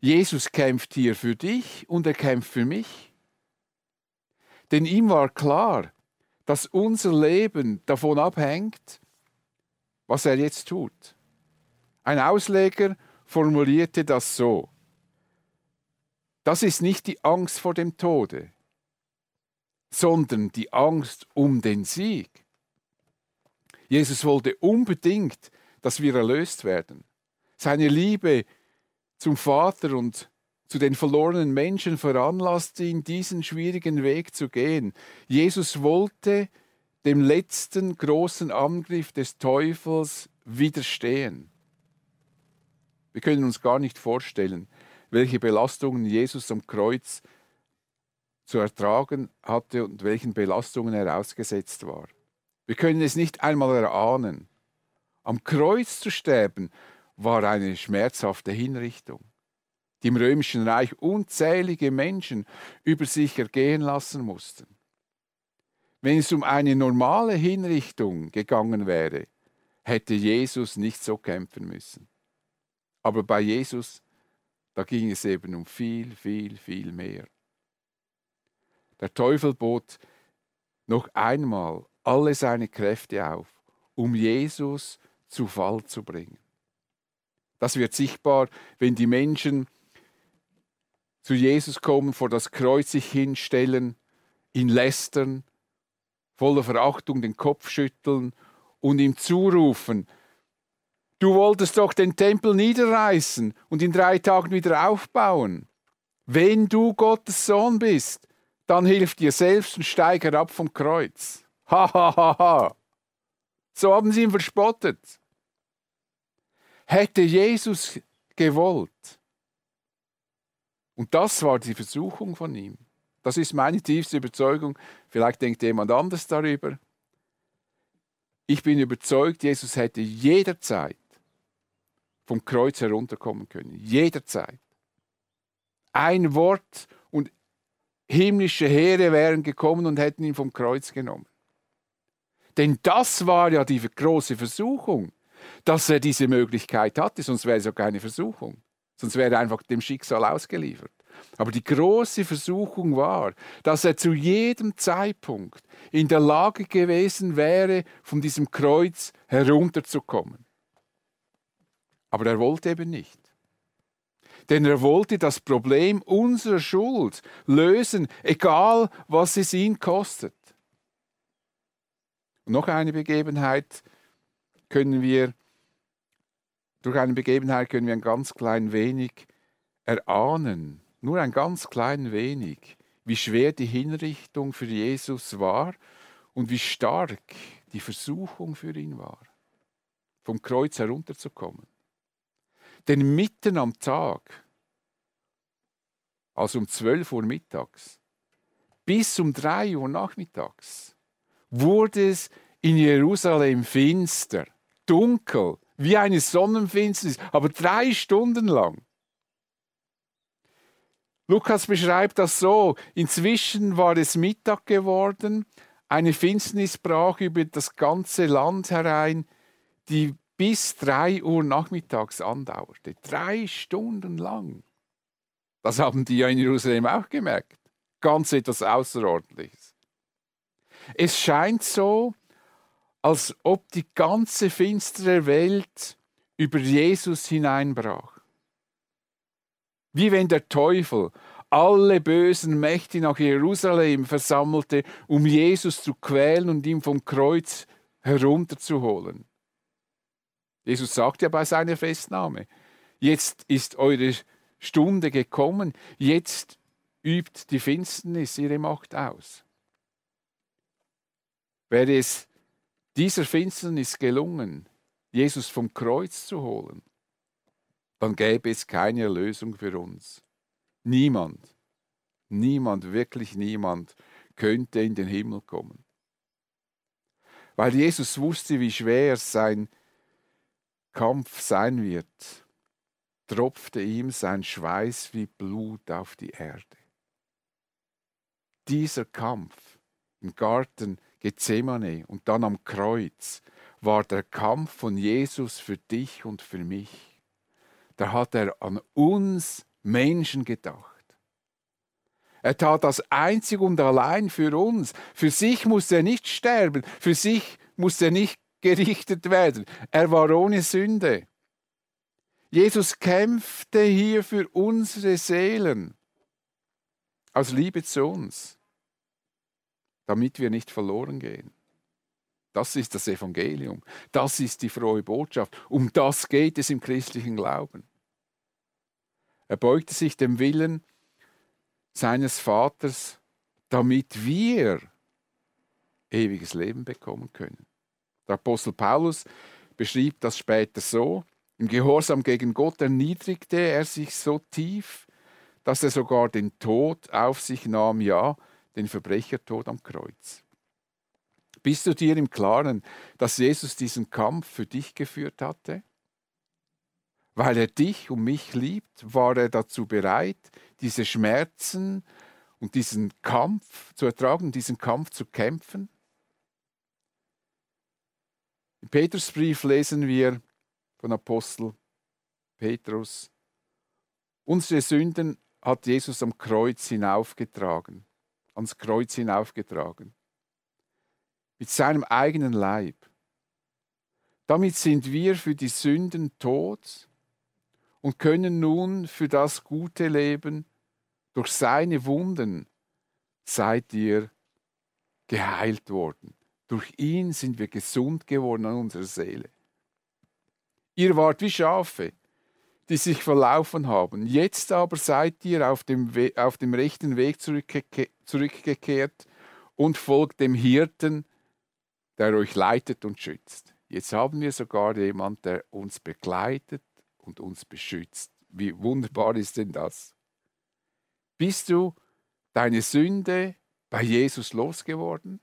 Jesus 0.01 0.51
kämpft 0.51 0.93
hier 0.93 1.15
für 1.15 1.35
dich 1.35 1.89
und 1.89 2.05
er 2.05 2.13
kämpft 2.13 2.51
für 2.51 2.65
mich. 2.65 3.11
Denn 4.69 4.85
ihm 4.85 5.09
war 5.09 5.29
klar, 5.29 5.93
dass 6.45 6.67
unser 6.67 7.11
Leben 7.11 7.81
davon 7.87 8.19
abhängt, 8.19 9.01
was 10.05 10.27
er 10.27 10.37
jetzt 10.37 10.67
tut. 10.67 11.15
Ein 12.03 12.19
Ausleger 12.19 12.97
formulierte 13.25 14.05
das 14.05 14.37
so. 14.37 14.69
Das 16.43 16.63
ist 16.63 16.81
nicht 16.81 17.07
die 17.07 17.23
Angst 17.23 17.59
vor 17.59 17.73
dem 17.73 17.97
Tode, 17.97 18.51
sondern 19.89 20.49
die 20.49 20.73
Angst 20.73 21.27
um 21.33 21.61
den 21.61 21.85
Sieg. 21.85 22.29
Jesus 23.87 24.25
wollte 24.25 24.55
unbedingt, 24.55 25.51
dass 25.81 26.01
wir 26.01 26.15
erlöst 26.15 26.63
werden. 26.65 27.03
Seine 27.57 27.87
Liebe 27.87 28.45
zum 29.17 29.37
Vater 29.37 29.95
und 29.95 30.29
zu 30.67 30.79
den 30.79 30.95
verlorenen 30.95 31.53
Menschen 31.53 31.97
veranlasste 31.97 32.83
ihn, 32.83 33.03
diesen 33.03 33.43
schwierigen 33.43 34.01
Weg 34.01 34.33
zu 34.33 34.49
gehen. 34.49 34.93
Jesus 35.27 35.81
wollte 35.83 36.49
dem 37.05 37.21
letzten 37.21 37.95
großen 37.95 38.49
Angriff 38.51 39.11
des 39.11 39.37
Teufels 39.37 40.29
widerstehen. 40.45 41.49
Wir 43.11 43.21
können 43.21 43.43
uns 43.43 43.61
gar 43.61 43.77
nicht 43.77 43.99
vorstellen, 43.99 44.67
welche 45.13 45.39
Belastungen 45.39 46.05
Jesus 46.05 46.49
am 46.51 46.65
Kreuz 46.65 47.21
zu 48.45 48.57
ertragen 48.57 49.29
hatte 49.43 49.85
und 49.85 50.03
welchen 50.03 50.33
Belastungen 50.33 50.93
er 50.93 51.17
ausgesetzt 51.17 51.85
war. 51.85 52.07
Wir 52.65 52.75
können 52.75 53.01
es 53.01 53.15
nicht 53.15 53.43
einmal 53.43 53.75
erahnen. 53.75 54.47
Am 55.23 55.43
Kreuz 55.43 55.99
zu 55.99 56.09
sterben 56.09 56.71
war 57.15 57.43
eine 57.43 57.77
schmerzhafte 57.77 58.51
Hinrichtung, 58.51 59.19
die 60.01 60.07
im 60.07 60.17
römischen 60.17 60.67
Reich 60.67 60.97
unzählige 60.99 61.91
Menschen 61.91 62.45
über 62.83 63.05
sich 63.05 63.37
ergehen 63.37 63.81
lassen 63.81 64.23
mussten. 64.23 64.65
Wenn 66.01 66.17
es 66.17 66.31
um 66.31 66.43
eine 66.43 66.75
normale 66.75 67.35
Hinrichtung 67.35 68.31
gegangen 68.31 68.87
wäre, 68.87 69.27
hätte 69.83 70.15
Jesus 70.15 70.75
nicht 70.75 71.03
so 71.03 71.17
kämpfen 71.17 71.67
müssen. 71.67 72.07
Aber 73.03 73.21
bei 73.21 73.41
Jesus, 73.41 74.01
da 74.73 74.83
ging 74.83 75.11
es 75.11 75.25
eben 75.25 75.55
um 75.55 75.65
viel, 75.65 76.15
viel, 76.15 76.57
viel 76.57 76.91
mehr. 76.91 77.27
Der 78.99 79.13
Teufel 79.13 79.53
bot 79.53 79.99
noch 80.87 81.07
einmal 81.13 81.85
alle 82.03 82.33
seine 82.35 82.67
Kräfte 82.67 83.27
auf, 83.27 83.47
um 83.95 84.15
Jesus 84.15 84.99
zu 85.27 85.47
Fall 85.47 85.83
zu 85.83 86.03
bringen. 86.03 86.37
Das 87.59 87.77
wird 87.77 87.93
sichtbar, 87.93 88.49
wenn 88.79 88.95
die 88.95 89.07
Menschen 89.07 89.67
zu 91.21 91.33
Jesus 91.33 91.79
kommen, 91.81 92.13
vor 92.13 92.29
das 92.29 92.51
Kreuz 92.51 92.91
sich 92.91 93.09
hinstellen, 93.09 93.95
ihn 94.51 94.67
lästern, 94.67 95.43
voller 96.35 96.63
Verachtung 96.63 97.21
den 97.21 97.37
Kopf 97.37 97.69
schütteln 97.69 98.33
und 98.81 98.99
ihm 98.99 99.15
zurufen, 99.15 100.07
du 101.23 101.33
wolltest 101.33 101.77
doch 101.77 101.93
den 101.93 102.17
Tempel 102.17 102.53
niederreißen 102.53 103.53
und 103.69 103.81
in 103.81 103.93
drei 103.93 104.19
Tagen 104.19 104.51
wieder 104.51 104.89
aufbauen. 104.89 105.69
Wenn 106.25 106.67
du 106.67 106.93
Gottes 106.93 107.45
Sohn 107.45 107.79
bist, 107.79 108.27
dann 108.67 108.85
hilf 108.85 109.15
dir 109.15 109.31
selbst 109.31 109.77
und 109.77 109.83
steig 109.83 110.25
herab 110.25 110.51
vom 110.51 110.73
Kreuz. 110.73 111.39
Ha, 111.65 111.91
ha, 111.93 112.15
ha, 112.15 112.37
ha. 112.37 112.75
So 113.73 113.93
haben 113.93 114.11
sie 114.11 114.23
ihn 114.23 114.31
verspottet. 114.31 114.99
Hätte 116.85 117.21
Jesus 117.21 118.01
gewollt, 118.35 119.19
und 120.95 121.13
das 121.13 121.41
war 121.41 121.57
die 121.57 121.73
Versuchung 121.73 122.35
von 122.35 122.53
ihm, 122.53 122.77
das 123.23 123.37
ist 123.37 123.53
meine 123.53 123.81
tiefste 123.81 124.17
Überzeugung, 124.17 124.77
vielleicht 125.07 125.41
denkt 125.41 125.63
jemand 125.63 125.89
anders 125.89 126.27
darüber, 126.27 126.77
ich 128.45 128.61
bin 128.61 128.77
überzeugt, 128.77 129.41
Jesus 129.41 129.77
hätte 129.77 130.01
jederzeit 130.01 130.97
vom 132.25 132.43
Kreuz 132.45 132.81
herunterkommen 132.81 133.49
können. 133.49 133.75
Jederzeit. 133.79 134.59
Ein 135.91 136.33
Wort 136.33 136.87
und 137.11 137.31
himmlische 138.07 138.67
Heere 138.67 139.11
wären 139.11 139.43
gekommen 139.43 139.85
und 139.85 139.99
hätten 139.99 140.23
ihn 140.23 140.35
vom 140.35 140.51
Kreuz 140.51 140.93
genommen. 140.93 141.25
Denn 142.57 142.79
das 142.83 143.25
war 143.25 143.51
ja 143.51 143.65
die 143.65 143.79
große 143.79 144.35
Versuchung, 144.35 145.11
dass 145.65 145.89
er 145.89 145.99
diese 145.99 146.27
Möglichkeit 146.27 146.97
hatte, 146.97 147.23
sonst 147.23 147.45
wäre 147.45 147.57
es 147.57 147.65
ja 147.65 147.71
keine 147.71 147.99
Versuchung. 147.99 148.57
Sonst 148.95 149.15
wäre 149.15 149.35
er 149.35 149.39
einfach 149.39 149.61
dem 149.63 149.81
Schicksal 149.81 150.23
ausgeliefert. 150.23 150.91
Aber 151.37 151.51
die 151.51 151.63
große 151.63 152.25
Versuchung 152.25 152.95
war, 152.95 153.33
dass 153.63 153.85
er 153.85 153.97
zu 153.97 154.13
jedem 154.13 154.77
Zeitpunkt 154.77 155.63
in 155.91 156.07
der 156.07 156.19
Lage 156.19 156.65
gewesen 156.65 157.35
wäre, 157.35 157.83
von 158.01 158.21
diesem 158.21 158.49
Kreuz 158.49 159.13
herunterzukommen. 159.27 160.45
Aber 162.13 162.27
er 162.27 162.37
wollte 162.37 162.69
eben 162.69 162.91
nicht. 162.91 163.19
Denn 164.47 164.65
er 164.65 164.81
wollte 164.81 165.17
das 165.17 165.39
Problem 165.39 166.03
unserer 166.03 166.59
Schuld 166.59 167.23
lösen, 167.47 168.07
egal 168.21 168.91
was 169.07 169.35
es 169.35 169.51
ihn 169.51 169.79
kostet. 169.79 170.35
Und 172.45 172.53
noch 172.53 172.67
eine 172.67 172.93
Begebenheit 172.93 173.81
können 174.69 175.01
wir, 175.01 175.33
durch 176.83 176.99
eine 176.99 177.13
Begebenheit 177.13 177.71
können 177.71 177.87
wir 177.87 177.93
ein 177.93 178.01
ganz 178.01 178.35
klein 178.35 178.71
wenig 178.71 179.25
erahnen, 179.83 180.81
nur 181.01 181.19
ein 181.19 181.31
ganz 181.31 181.67
klein 181.67 182.11
wenig, 182.11 182.77
wie 183.05 183.15
schwer 183.15 183.53
die 183.53 183.65
Hinrichtung 183.65 184.53
für 184.53 184.65
Jesus 184.65 185.39
war 185.39 185.73
und 186.35 186.51
wie 186.51 186.59
stark 186.59 187.23
die 187.71 187.79
Versuchung 187.79 188.53
für 188.55 188.77
ihn 188.77 188.99
war, 188.99 189.17
vom 190.21 190.39
Kreuz 190.43 190.77
herunterzukommen. 190.77 191.72
Denn 192.87 193.15
mitten 193.15 193.57
am 193.57 193.77
Tag, 193.79 194.45
also 196.33 196.59
um 196.59 196.67
12 196.67 197.11
Uhr 197.11 197.23
mittags, 197.23 197.99
bis 198.85 199.19
um 199.19 199.31
3 199.31 199.77
Uhr 199.77 199.87
nachmittags, 199.87 200.95
wurde 201.49 202.09
es 202.09 202.29
in 202.61 202.77
Jerusalem 202.77 203.63
finster, 203.63 204.45
dunkel, 204.85 205.57
wie 205.77 205.97
eine 205.97 206.19
Sonnenfinsternis, 206.19 207.17
aber 207.31 207.49
drei 207.49 207.93
Stunden 207.93 208.47
lang. 208.47 208.83
Lukas 211.27 211.67
beschreibt 211.67 212.19
das 212.19 212.39
so, 212.39 212.75
inzwischen 212.95 213.77
war 213.77 213.95
es 213.97 214.15
Mittag 214.15 214.65
geworden, 214.65 215.45
eine 215.87 216.13
Finsternis 216.13 216.77
brach 216.77 217.21
über 217.21 217.45
das 217.45 217.75
ganze 217.75 218.25
Land 218.25 218.71
herein, 218.71 219.25
die 219.89 220.15
bis 220.43 220.75
drei 220.75 221.23
Uhr 221.23 221.41
nachmittags 221.41 222.19
andauerte. 222.19 222.95
Drei 223.01 223.47
Stunden 223.47 224.17
lang. 224.17 224.63
Das 225.61 225.79
haben 225.79 226.03
die 226.03 226.17
ja 226.17 226.27
in 226.27 226.37
Jerusalem 226.37 226.85
auch 226.85 227.07
gemerkt. 227.07 227.57
Ganz 228.01 228.33
etwas 228.33 228.61
Außerordentliches. 228.61 229.73
Es 230.95 231.17
scheint 231.17 231.63
so, 231.63 232.13
als 233.01 233.33
ob 233.43 233.71
die 233.71 233.85
ganze 233.95 234.49
finstere 234.49 235.25
Welt 235.25 235.97
über 236.35 236.59
Jesus 236.59 237.25
hineinbrach. 237.25 238.19
Wie 239.93 240.11
wenn 240.11 240.27
der 240.27 240.49
Teufel 240.49 241.11
alle 241.51 242.01
bösen 242.01 242.59
Mächte 242.59 242.99
nach 242.99 243.17
Jerusalem 243.17 244.03
versammelte, 244.03 244.83
um 245.07 245.25
Jesus 245.25 245.81
zu 245.81 245.93
quälen 245.93 246.49
und 246.49 246.67
ihn 246.67 246.81
vom 246.81 247.05
Kreuz 247.05 247.65
herunterzuholen. 248.01 249.23
Jesus 250.65 250.93
sagt 250.93 251.21
ja 251.21 251.29
bei 251.29 251.45
seiner 251.45 251.77
Festnahme, 251.77 252.47
jetzt 252.99 253.43
ist 253.47 253.75
eure 253.75 254.13
Stunde 254.59 255.11
gekommen, 255.11 255.73
jetzt 255.97 256.57
übt 257.03 257.45
die 257.49 257.59
Finsternis 257.59 258.37
ihre 258.37 258.59
Macht 258.59 258.95
aus. 258.95 259.43
Wäre 261.69 261.97
es 261.97 262.27
dieser 262.95 263.25
Finsternis 263.25 263.97
gelungen, 263.99 264.69
Jesus 265.11 265.49
vom 265.49 265.73
Kreuz 265.73 266.27
zu 266.27 266.41
holen, 266.41 266.81
dann 267.99 268.15
gäbe 268.15 268.49
es 268.49 268.67
keine 268.67 269.03
Erlösung 269.03 269.55
für 269.55 269.77
uns. 269.77 270.23
Niemand, 270.83 271.55
niemand, 272.29 272.91
wirklich 272.91 273.35
niemand 273.35 273.95
könnte 274.35 274.81
in 274.81 274.95
den 274.95 275.07
Himmel 275.07 275.41
kommen. 275.41 275.83
Weil 277.55 277.75
Jesus 277.75 278.17
wusste, 278.17 278.59
wie 278.59 278.71
schwer 278.71 279.15
sein 279.17 279.69
Kampf 280.93 281.41
sein 281.41 281.83
wird, 281.83 282.45
tropfte 283.27 283.81
ihm 283.81 284.11
sein 284.11 284.43
Schweiß 284.43 285.13
wie 285.13 285.25
Blut 285.25 285.89
auf 285.89 286.15
die 286.15 286.29
Erde. 286.29 286.63
Dieser 288.67 289.05
Kampf 289.05 289.79
im 290.21 290.35
Garten 290.35 290.97
Gethsemane 291.19 292.05
und 292.07 292.27
dann 292.27 292.43
am 292.43 292.63
Kreuz 292.63 293.41
war 293.81 294.03
der 294.03 294.23
Kampf 294.23 294.71
von 294.71 294.97
Jesus 294.97 295.59
für 295.59 295.77
dich 295.77 296.25
und 296.25 296.41
für 296.41 296.63
mich. 296.63 297.19
Da 297.95 298.11
hat 298.11 298.35
er 298.35 298.61
an 298.61 298.79
uns 298.93 299.65
Menschen 299.83 300.45
gedacht. 300.45 300.93
Er 302.41 302.57
tat 302.57 302.83
das 302.83 303.01
einzig 303.09 303.61
und 303.61 303.79
allein 303.79 304.29
für 304.29 304.57
uns. 304.57 304.93
Für 305.13 305.31
sich 305.31 305.65
musste 305.65 305.97
er 305.97 306.03
nicht 306.03 306.27
sterben, 306.27 306.83
für 306.99 307.15
sich 307.15 307.57
musste 307.77 308.05
er 308.05 308.11
nicht 308.11 308.42
gerichtet 308.63 309.29
werden. 309.29 309.65
Er 309.91 310.09
war 310.09 310.31
ohne 310.31 310.61
Sünde. 310.61 311.27
Jesus 312.49 312.97
kämpfte 312.97 313.83
hier 313.83 314.23
für 314.23 314.47
unsere 314.49 315.17
Seelen 315.17 315.95
aus 317.33 317.51
Liebe 317.51 317.83
zu 317.83 318.05
uns, 318.05 318.57
damit 320.05 320.39
wir 320.39 320.49
nicht 320.49 320.71
verloren 320.71 321.19
gehen. 321.19 321.51
Das 322.53 322.75
ist 322.75 322.95
das 322.95 323.07
Evangelium. 323.07 323.81
Das 324.11 324.39
ist 324.39 324.61
die 324.61 324.69
frohe 324.69 325.03
Botschaft. 325.03 325.57
Um 325.69 325.91
das 325.91 326.29
geht 326.29 326.57
es 326.57 326.69
im 326.69 326.79
christlichen 326.79 327.35
Glauben. 327.35 327.83
Er 329.47 329.57
beugte 329.57 329.93
sich 329.93 330.15
dem 330.15 330.39
Willen 330.39 330.83
seines 331.93 332.39
Vaters, 332.39 333.19
damit 333.69 334.23
wir 334.25 334.79
ewiges 336.11 336.53
Leben 336.53 336.85
bekommen 336.85 337.33
können. 337.33 337.65
Der 338.33 338.39
Apostel 338.39 338.73
Paulus 338.73 339.25
beschrieb 339.77 340.19
das 340.19 340.39
später 340.39 340.81
so, 340.81 341.23
im 341.59 341.67
Gehorsam 341.67 342.23
gegen 342.23 342.55
Gott 342.55 342.81
erniedrigte 342.81 343.57
er 343.57 343.85
sich 343.85 344.15
so 344.15 344.39
tief, 344.49 345.05
dass 345.63 345.83
er 345.83 345.91
sogar 345.91 346.29
den 346.29 346.57
Tod 346.57 347.11
auf 347.11 347.39
sich 347.39 347.67
nahm, 347.67 348.01
ja, 348.01 348.35
den 348.75 348.87
Verbrechertod 348.87 349.67
am 349.67 349.83
Kreuz. 349.83 350.43
Bist 351.61 351.85
du 351.85 351.93
dir 351.93 352.17
im 352.17 352.31
Klaren, 352.31 352.81
dass 353.19 353.37
Jesus 353.37 353.75
diesen 353.75 354.09
Kampf 354.09 354.47
für 354.47 354.65
dich 354.65 354.95
geführt 354.95 355.39
hatte? 355.43 355.83
Weil 357.35 357.55
er 357.55 357.67
dich 357.67 358.09
und 358.09 358.23
mich 358.23 358.55
liebt, 358.55 359.13
war 359.13 359.37
er 359.37 359.49
dazu 359.49 359.85
bereit, 359.85 360.49
diese 360.81 361.05
Schmerzen 361.05 362.03
und 362.57 362.73
diesen 362.73 363.13
Kampf 363.21 363.93
zu 363.93 364.07
ertragen, 364.07 364.51
diesen 364.51 364.79
Kampf 364.79 365.11
zu 365.11 365.23
kämpfen? 365.23 365.87
Im 368.83 368.89
Petrusbrief 368.89 369.63
lesen 369.63 370.05
wir 370.09 370.41
von 370.97 371.13
Apostel 371.13 371.73
Petrus, 372.57 373.31
unsere 374.43 374.81
Sünden 374.81 375.37
hat 375.61 375.87
Jesus 375.87 376.21
am 376.21 376.37
Kreuz 376.37 376.89
hinaufgetragen, 376.89 378.03
ans 378.55 378.77
Kreuz 378.77 379.15
hinaufgetragen, 379.15 380.13
mit 381.59 381.69
seinem 381.69 382.03
eigenen 382.03 382.51
Leib. 382.51 382.97
Damit 384.47 384.75
sind 384.75 385.09
wir 385.09 385.37
für 385.37 385.55
die 385.55 385.69
Sünden 385.69 386.37
tot 386.37 387.07
und 388.01 388.19
können 388.19 388.59
nun 388.59 389.07
für 389.07 389.29
das 389.29 389.63
gute 389.63 390.09
Leben 390.09 390.65
durch 391.31 391.53
seine 391.53 392.03
Wunden 392.03 392.67
seid 393.45 393.93
ihr 393.93 394.29
geheilt 395.27 395.89
worden. 395.89 396.35
Durch 396.67 396.93
ihn 396.97 397.33
sind 397.33 397.59
wir 397.59 397.67
gesund 397.67 398.25
geworden 398.27 398.65
an 398.65 398.75
unserer 398.75 399.03
Seele. 399.03 399.49
Ihr 400.95 401.15
wart 401.15 401.41
wie 401.41 401.49
Schafe, 401.49 402.13
die 402.89 402.97
sich 402.97 403.23
verlaufen 403.23 403.87
haben. 403.87 404.27
Jetzt 404.27 404.71
aber 404.71 404.97
seid 404.97 405.43
ihr 405.45 405.69
auf 405.69 405.83
dem, 405.83 406.15
We 406.15 406.31
auf 406.35 406.57
dem 406.57 406.73
rechten 406.73 407.15
Weg 407.15 407.41
zurückgeke 407.41 408.09
zurückgekehrt 408.25 409.27
und 409.75 409.97
folgt 409.97 410.39
dem 410.39 410.53
Hirten, 410.53 411.25
der 412.17 412.35
euch 412.35 412.55
leitet 412.55 413.05
und 413.05 413.19
schützt. 413.19 413.75
Jetzt 413.87 414.13
haben 414.13 414.41
wir 414.41 414.51
sogar 414.51 414.97
jemanden, 414.97 415.41
der 415.43 415.65
uns 415.71 415.99
begleitet 415.99 416.83
und 417.17 417.39
uns 417.39 417.65
beschützt. 417.65 418.31
Wie 418.49 418.77
wunderbar 418.77 419.35
ist 419.35 419.57
denn 419.57 419.71
das? 419.71 420.15
Bist 421.37 421.69
du 421.69 421.93
deine 422.53 422.81
Sünde 422.81 423.55
bei 423.89 424.03
Jesus 424.03 424.53
losgeworden? 424.53 425.39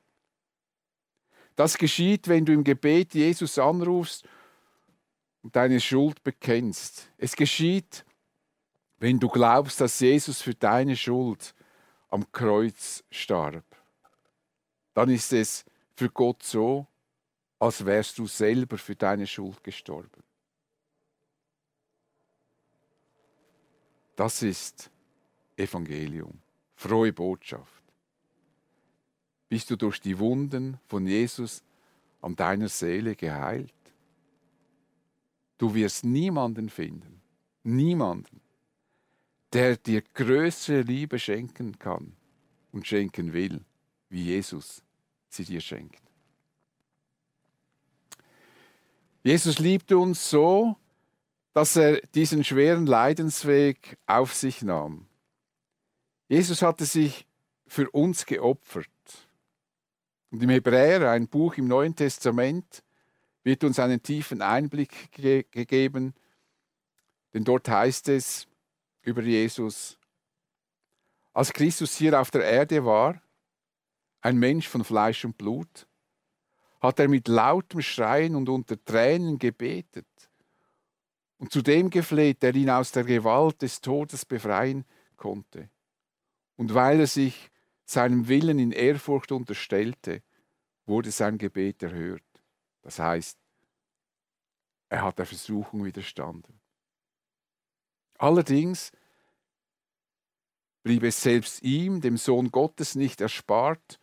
Das 1.60 1.76
geschieht, 1.76 2.26
wenn 2.26 2.46
du 2.46 2.54
im 2.54 2.64
Gebet 2.64 3.12
Jesus 3.12 3.58
anrufst 3.58 4.26
und 5.42 5.54
deine 5.54 5.78
Schuld 5.78 6.22
bekennst. 6.22 7.12
Es 7.18 7.36
geschieht, 7.36 8.06
wenn 8.96 9.20
du 9.20 9.28
glaubst, 9.28 9.78
dass 9.78 10.00
Jesus 10.00 10.40
für 10.40 10.54
deine 10.54 10.96
Schuld 10.96 11.54
am 12.08 12.32
Kreuz 12.32 13.04
starb. 13.10 13.66
Dann 14.94 15.10
ist 15.10 15.34
es 15.34 15.66
für 15.94 16.08
Gott 16.08 16.42
so, 16.42 16.86
als 17.58 17.84
wärst 17.84 18.16
du 18.16 18.26
selber 18.26 18.78
für 18.78 18.96
deine 18.96 19.26
Schuld 19.26 19.62
gestorben. 19.62 20.22
Das 24.16 24.42
ist 24.42 24.90
Evangelium, 25.58 26.40
frohe 26.74 27.12
Botschaft 27.12 27.79
bist 29.50 29.68
du 29.68 29.76
durch 29.76 30.00
die 30.00 30.18
Wunden 30.18 30.78
von 30.86 31.06
Jesus 31.06 31.62
an 32.22 32.36
deiner 32.36 32.68
Seele 32.68 33.16
geheilt. 33.16 33.74
Du 35.58 35.74
wirst 35.74 36.04
niemanden 36.04 36.70
finden, 36.70 37.20
niemanden, 37.64 38.40
der 39.52 39.76
dir 39.76 40.02
größere 40.02 40.82
Liebe 40.82 41.18
schenken 41.18 41.78
kann 41.78 42.14
und 42.70 42.86
schenken 42.86 43.32
will, 43.32 43.60
wie 44.08 44.22
Jesus 44.22 44.82
sie 45.28 45.44
dir 45.44 45.60
schenkt. 45.60 46.00
Jesus 49.24 49.58
liebt 49.58 49.90
uns 49.90 50.30
so, 50.30 50.76
dass 51.52 51.74
er 51.74 52.00
diesen 52.14 52.44
schweren 52.44 52.86
Leidensweg 52.86 53.98
auf 54.06 54.32
sich 54.32 54.62
nahm. 54.62 55.06
Jesus 56.28 56.62
hatte 56.62 56.86
sich 56.86 57.26
für 57.66 57.90
uns 57.90 58.24
geopfert. 58.24 58.88
Und 60.30 60.42
im 60.42 60.50
Hebräer, 60.50 61.10
ein 61.10 61.28
Buch 61.28 61.56
im 61.56 61.66
Neuen 61.66 61.94
Testament, 61.94 62.82
wird 63.42 63.64
uns 63.64 63.78
einen 63.78 64.02
tiefen 64.02 64.42
Einblick 64.42 65.10
ge 65.12 65.44
gegeben, 65.50 66.14
denn 67.32 67.44
dort 67.44 67.68
heißt 67.68 68.08
es 68.08 68.46
über 69.02 69.22
Jesus, 69.22 69.98
als 71.32 71.52
Christus 71.52 71.96
hier 71.96 72.20
auf 72.20 72.30
der 72.30 72.44
Erde 72.44 72.84
war, 72.84 73.20
ein 74.20 74.36
Mensch 74.36 74.68
von 74.68 74.84
Fleisch 74.84 75.24
und 75.24 75.38
Blut, 75.38 75.86
hat 76.80 76.98
er 76.98 77.08
mit 77.08 77.28
lautem 77.28 77.82
Schreien 77.82 78.34
und 78.34 78.48
unter 78.48 78.82
Tränen 78.84 79.38
gebetet 79.38 80.06
und 81.38 81.52
zu 81.52 81.62
dem 81.62 81.90
gefleht, 81.90 82.42
der 82.42 82.54
ihn 82.54 82.70
aus 82.70 82.92
der 82.92 83.04
Gewalt 83.04 83.62
des 83.62 83.80
Todes 83.80 84.24
befreien 84.24 84.84
konnte. 85.16 85.70
Und 86.56 86.74
weil 86.74 87.00
er 87.00 87.06
sich 87.06 87.49
seinem 87.90 88.28
Willen 88.28 88.58
in 88.58 88.72
Ehrfurcht 88.72 89.32
unterstellte, 89.32 90.22
wurde 90.86 91.10
sein 91.10 91.38
Gebet 91.38 91.82
erhört. 91.82 92.22
Das 92.82 92.98
heißt, 92.98 93.38
er 94.88 95.02
hat 95.02 95.18
der 95.18 95.26
Versuchung 95.26 95.84
widerstanden. 95.84 96.60
Allerdings 98.18 98.92
blieb 100.82 101.02
es 101.02 101.20
selbst 101.22 101.62
ihm, 101.62 102.00
dem 102.00 102.16
Sohn 102.16 102.50
Gottes, 102.50 102.94
nicht 102.94 103.20
erspart, 103.20 104.00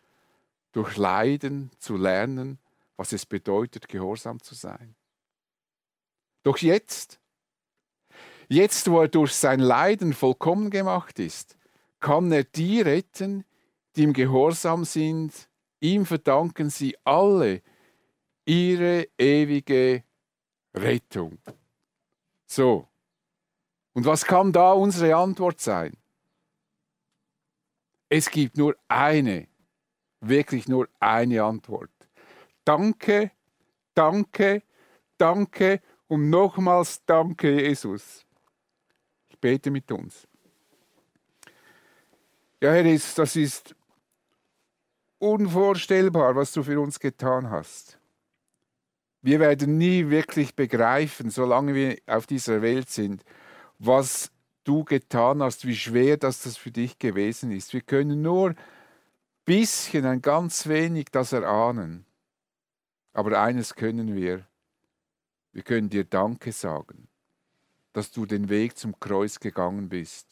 durch 0.74 0.98
Leiden 0.98 1.72
zu 1.80 1.96
lernen, 1.96 2.60
was 2.98 3.14
es 3.14 3.26
bedeutet, 3.26 3.88
gehorsam 3.88 4.42
zu 4.42 4.54
sein. 4.54 4.96
Doch 6.44 6.58
jetzt, 6.58 7.20
jetzt 8.50 8.90
wo 8.90 9.02
er 9.02 9.08
durch 9.08 9.34
sein 9.34 9.60
Leiden 9.60 10.14
vollkommen 10.14 10.70
gemacht 10.72 11.20
ist, 11.20 11.58
kann 12.00 12.32
er 12.32 12.44
die 12.44 12.82
retten, 12.82 13.44
die 13.98 14.04
ihm 14.04 14.14
gehorsam 14.14 14.86
sind. 14.86 15.50
Ihm 15.80 16.06
verdanken 16.06 16.70
sie 16.70 16.96
alle 17.04 17.62
ihre 18.46 19.08
ewige 19.18 20.04
Rettung. 20.74 21.38
So. 22.46 22.88
Und 23.94 24.06
was 24.06 24.24
kann 24.24 24.52
da 24.52 24.74
unsere 24.74 25.16
Antwort 25.16 25.60
sein? 25.60 25.98
Es 28.10 28.30
gibt 28.30 28.56
nur 28.56 28.76
eine, 28.88 29.48
wirklich 30.22 30.68
nur 30.68 30.88
eine 31.00 31.44
Antwort. 31.44 31.92
Danke, 32.64 33.32
danke, 33.94 34.64
danke 35.18 35.82
und 36.08 36.30
nochmals 36.30 37.04
danke, 37.06 37.62
Jesus. 37.62 38.26
Ich 39.30 39.38
bete 39.40 39.72
mit 39.72 39.92
uns. 39.92 40.28
Ja, 42.62 42.72
Herr 42.72 42.84
das 42.84 43.36
ist 43.36 43.76
unvorstellbar, 45.20 46.36
was 46.36 46.52
du 46.52 46.64
für 46.64 46.80
uns 46.80 47.00
getan 47.00 47.50
hast. 47.50 48.00
Wir 49.22 49.40
werden 49.40 49.78
nie 49.78 50.10
wirklich 50.10 50.56
begreifen, 50.56 51.30
solange 51.30 51.74
wir 51.74 51.98
auf 52.06 52.28
dieser 52.28 52.62
Welt 52.62 52.90
sind, 52.90 53.24
was 53.80 54.32
du 54.64 54.84
getan 54.84 55.42
hast, 55.42 55.66
wie 55.66 55.76
schwer 55.76 56.18
das, 56.18 56.44
das 56.44 56.58
für 56.58 56.72
dich 56.72 57.00
gewesen 57.00 57.52
ist. 57.52 57.74
Wir 57.74 57.82
können 57.82 58.22
nur 58.22 58.52
ein 58.52 58.58
bisschen, 59.46 60.06
ein 60.06 60.22
ganz 60.22 60.68
wenig 60.68 61.08
das 61.12 61.34
erahnen. 61.34 62.06
Aber 63.14 63.42
eines 63.42 63.76
können 63.76 64.16
wir. 64.16 64.46
Wir 65.52 65.64
können 65.64 65.90
dir 65.90 66.04
Danke 66.04 66.52
sagen, 66.52 67.08
dass 67.94 68.12
du 68.12 68.26
den 68.26 68.50
Weg 68.50 68.78
zum 68.78 69.00
Kreuz 69.00 69.40
gegangen 69.40 69.90
bist 69.90 70.28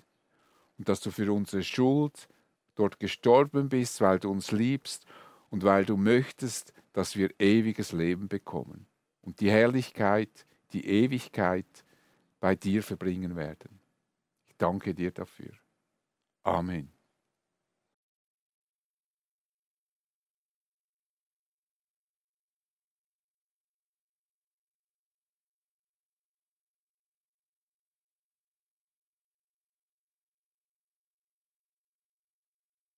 und 0.78 0.88
dass 0.88 1.00
du 1.00 1.10
für 1.10 1.32
unsere 1.32 1.64
Schuld 1.64 2.28
dort 2.76 3.00
gestorben 3.00 3.70
bist, 3.70 4.02
weil 4.02 4.20
du 4.20 4.30
uns 4.30 4.52
liebst 4.52 5.06
und 5.50 5.64
weil 5.64 5.86
du 5.86 5.98
möchtest, 5.98 6.74
dass 6.94 7.16
wir 7.16 7.30
ewiges 7.40 7.92
Leben 7.92 8.28
bekommen 8.28 8.88
und 9.22 9.40
die 9.40 9.52
Herrlichkeit, 9.52 10.46
die 10.74 10.86
Ewigkeit 10.86 11.66
bei 12.40 12.56
dir 12.56 12.84
verbringen 12.84 13.36
werden. 13.36 13.80
Ich 14.46 14.56
danke 14.58 14.94
dir 14.94 15.12
dafür. 15.12 15.52
Amen. 16.44 16.95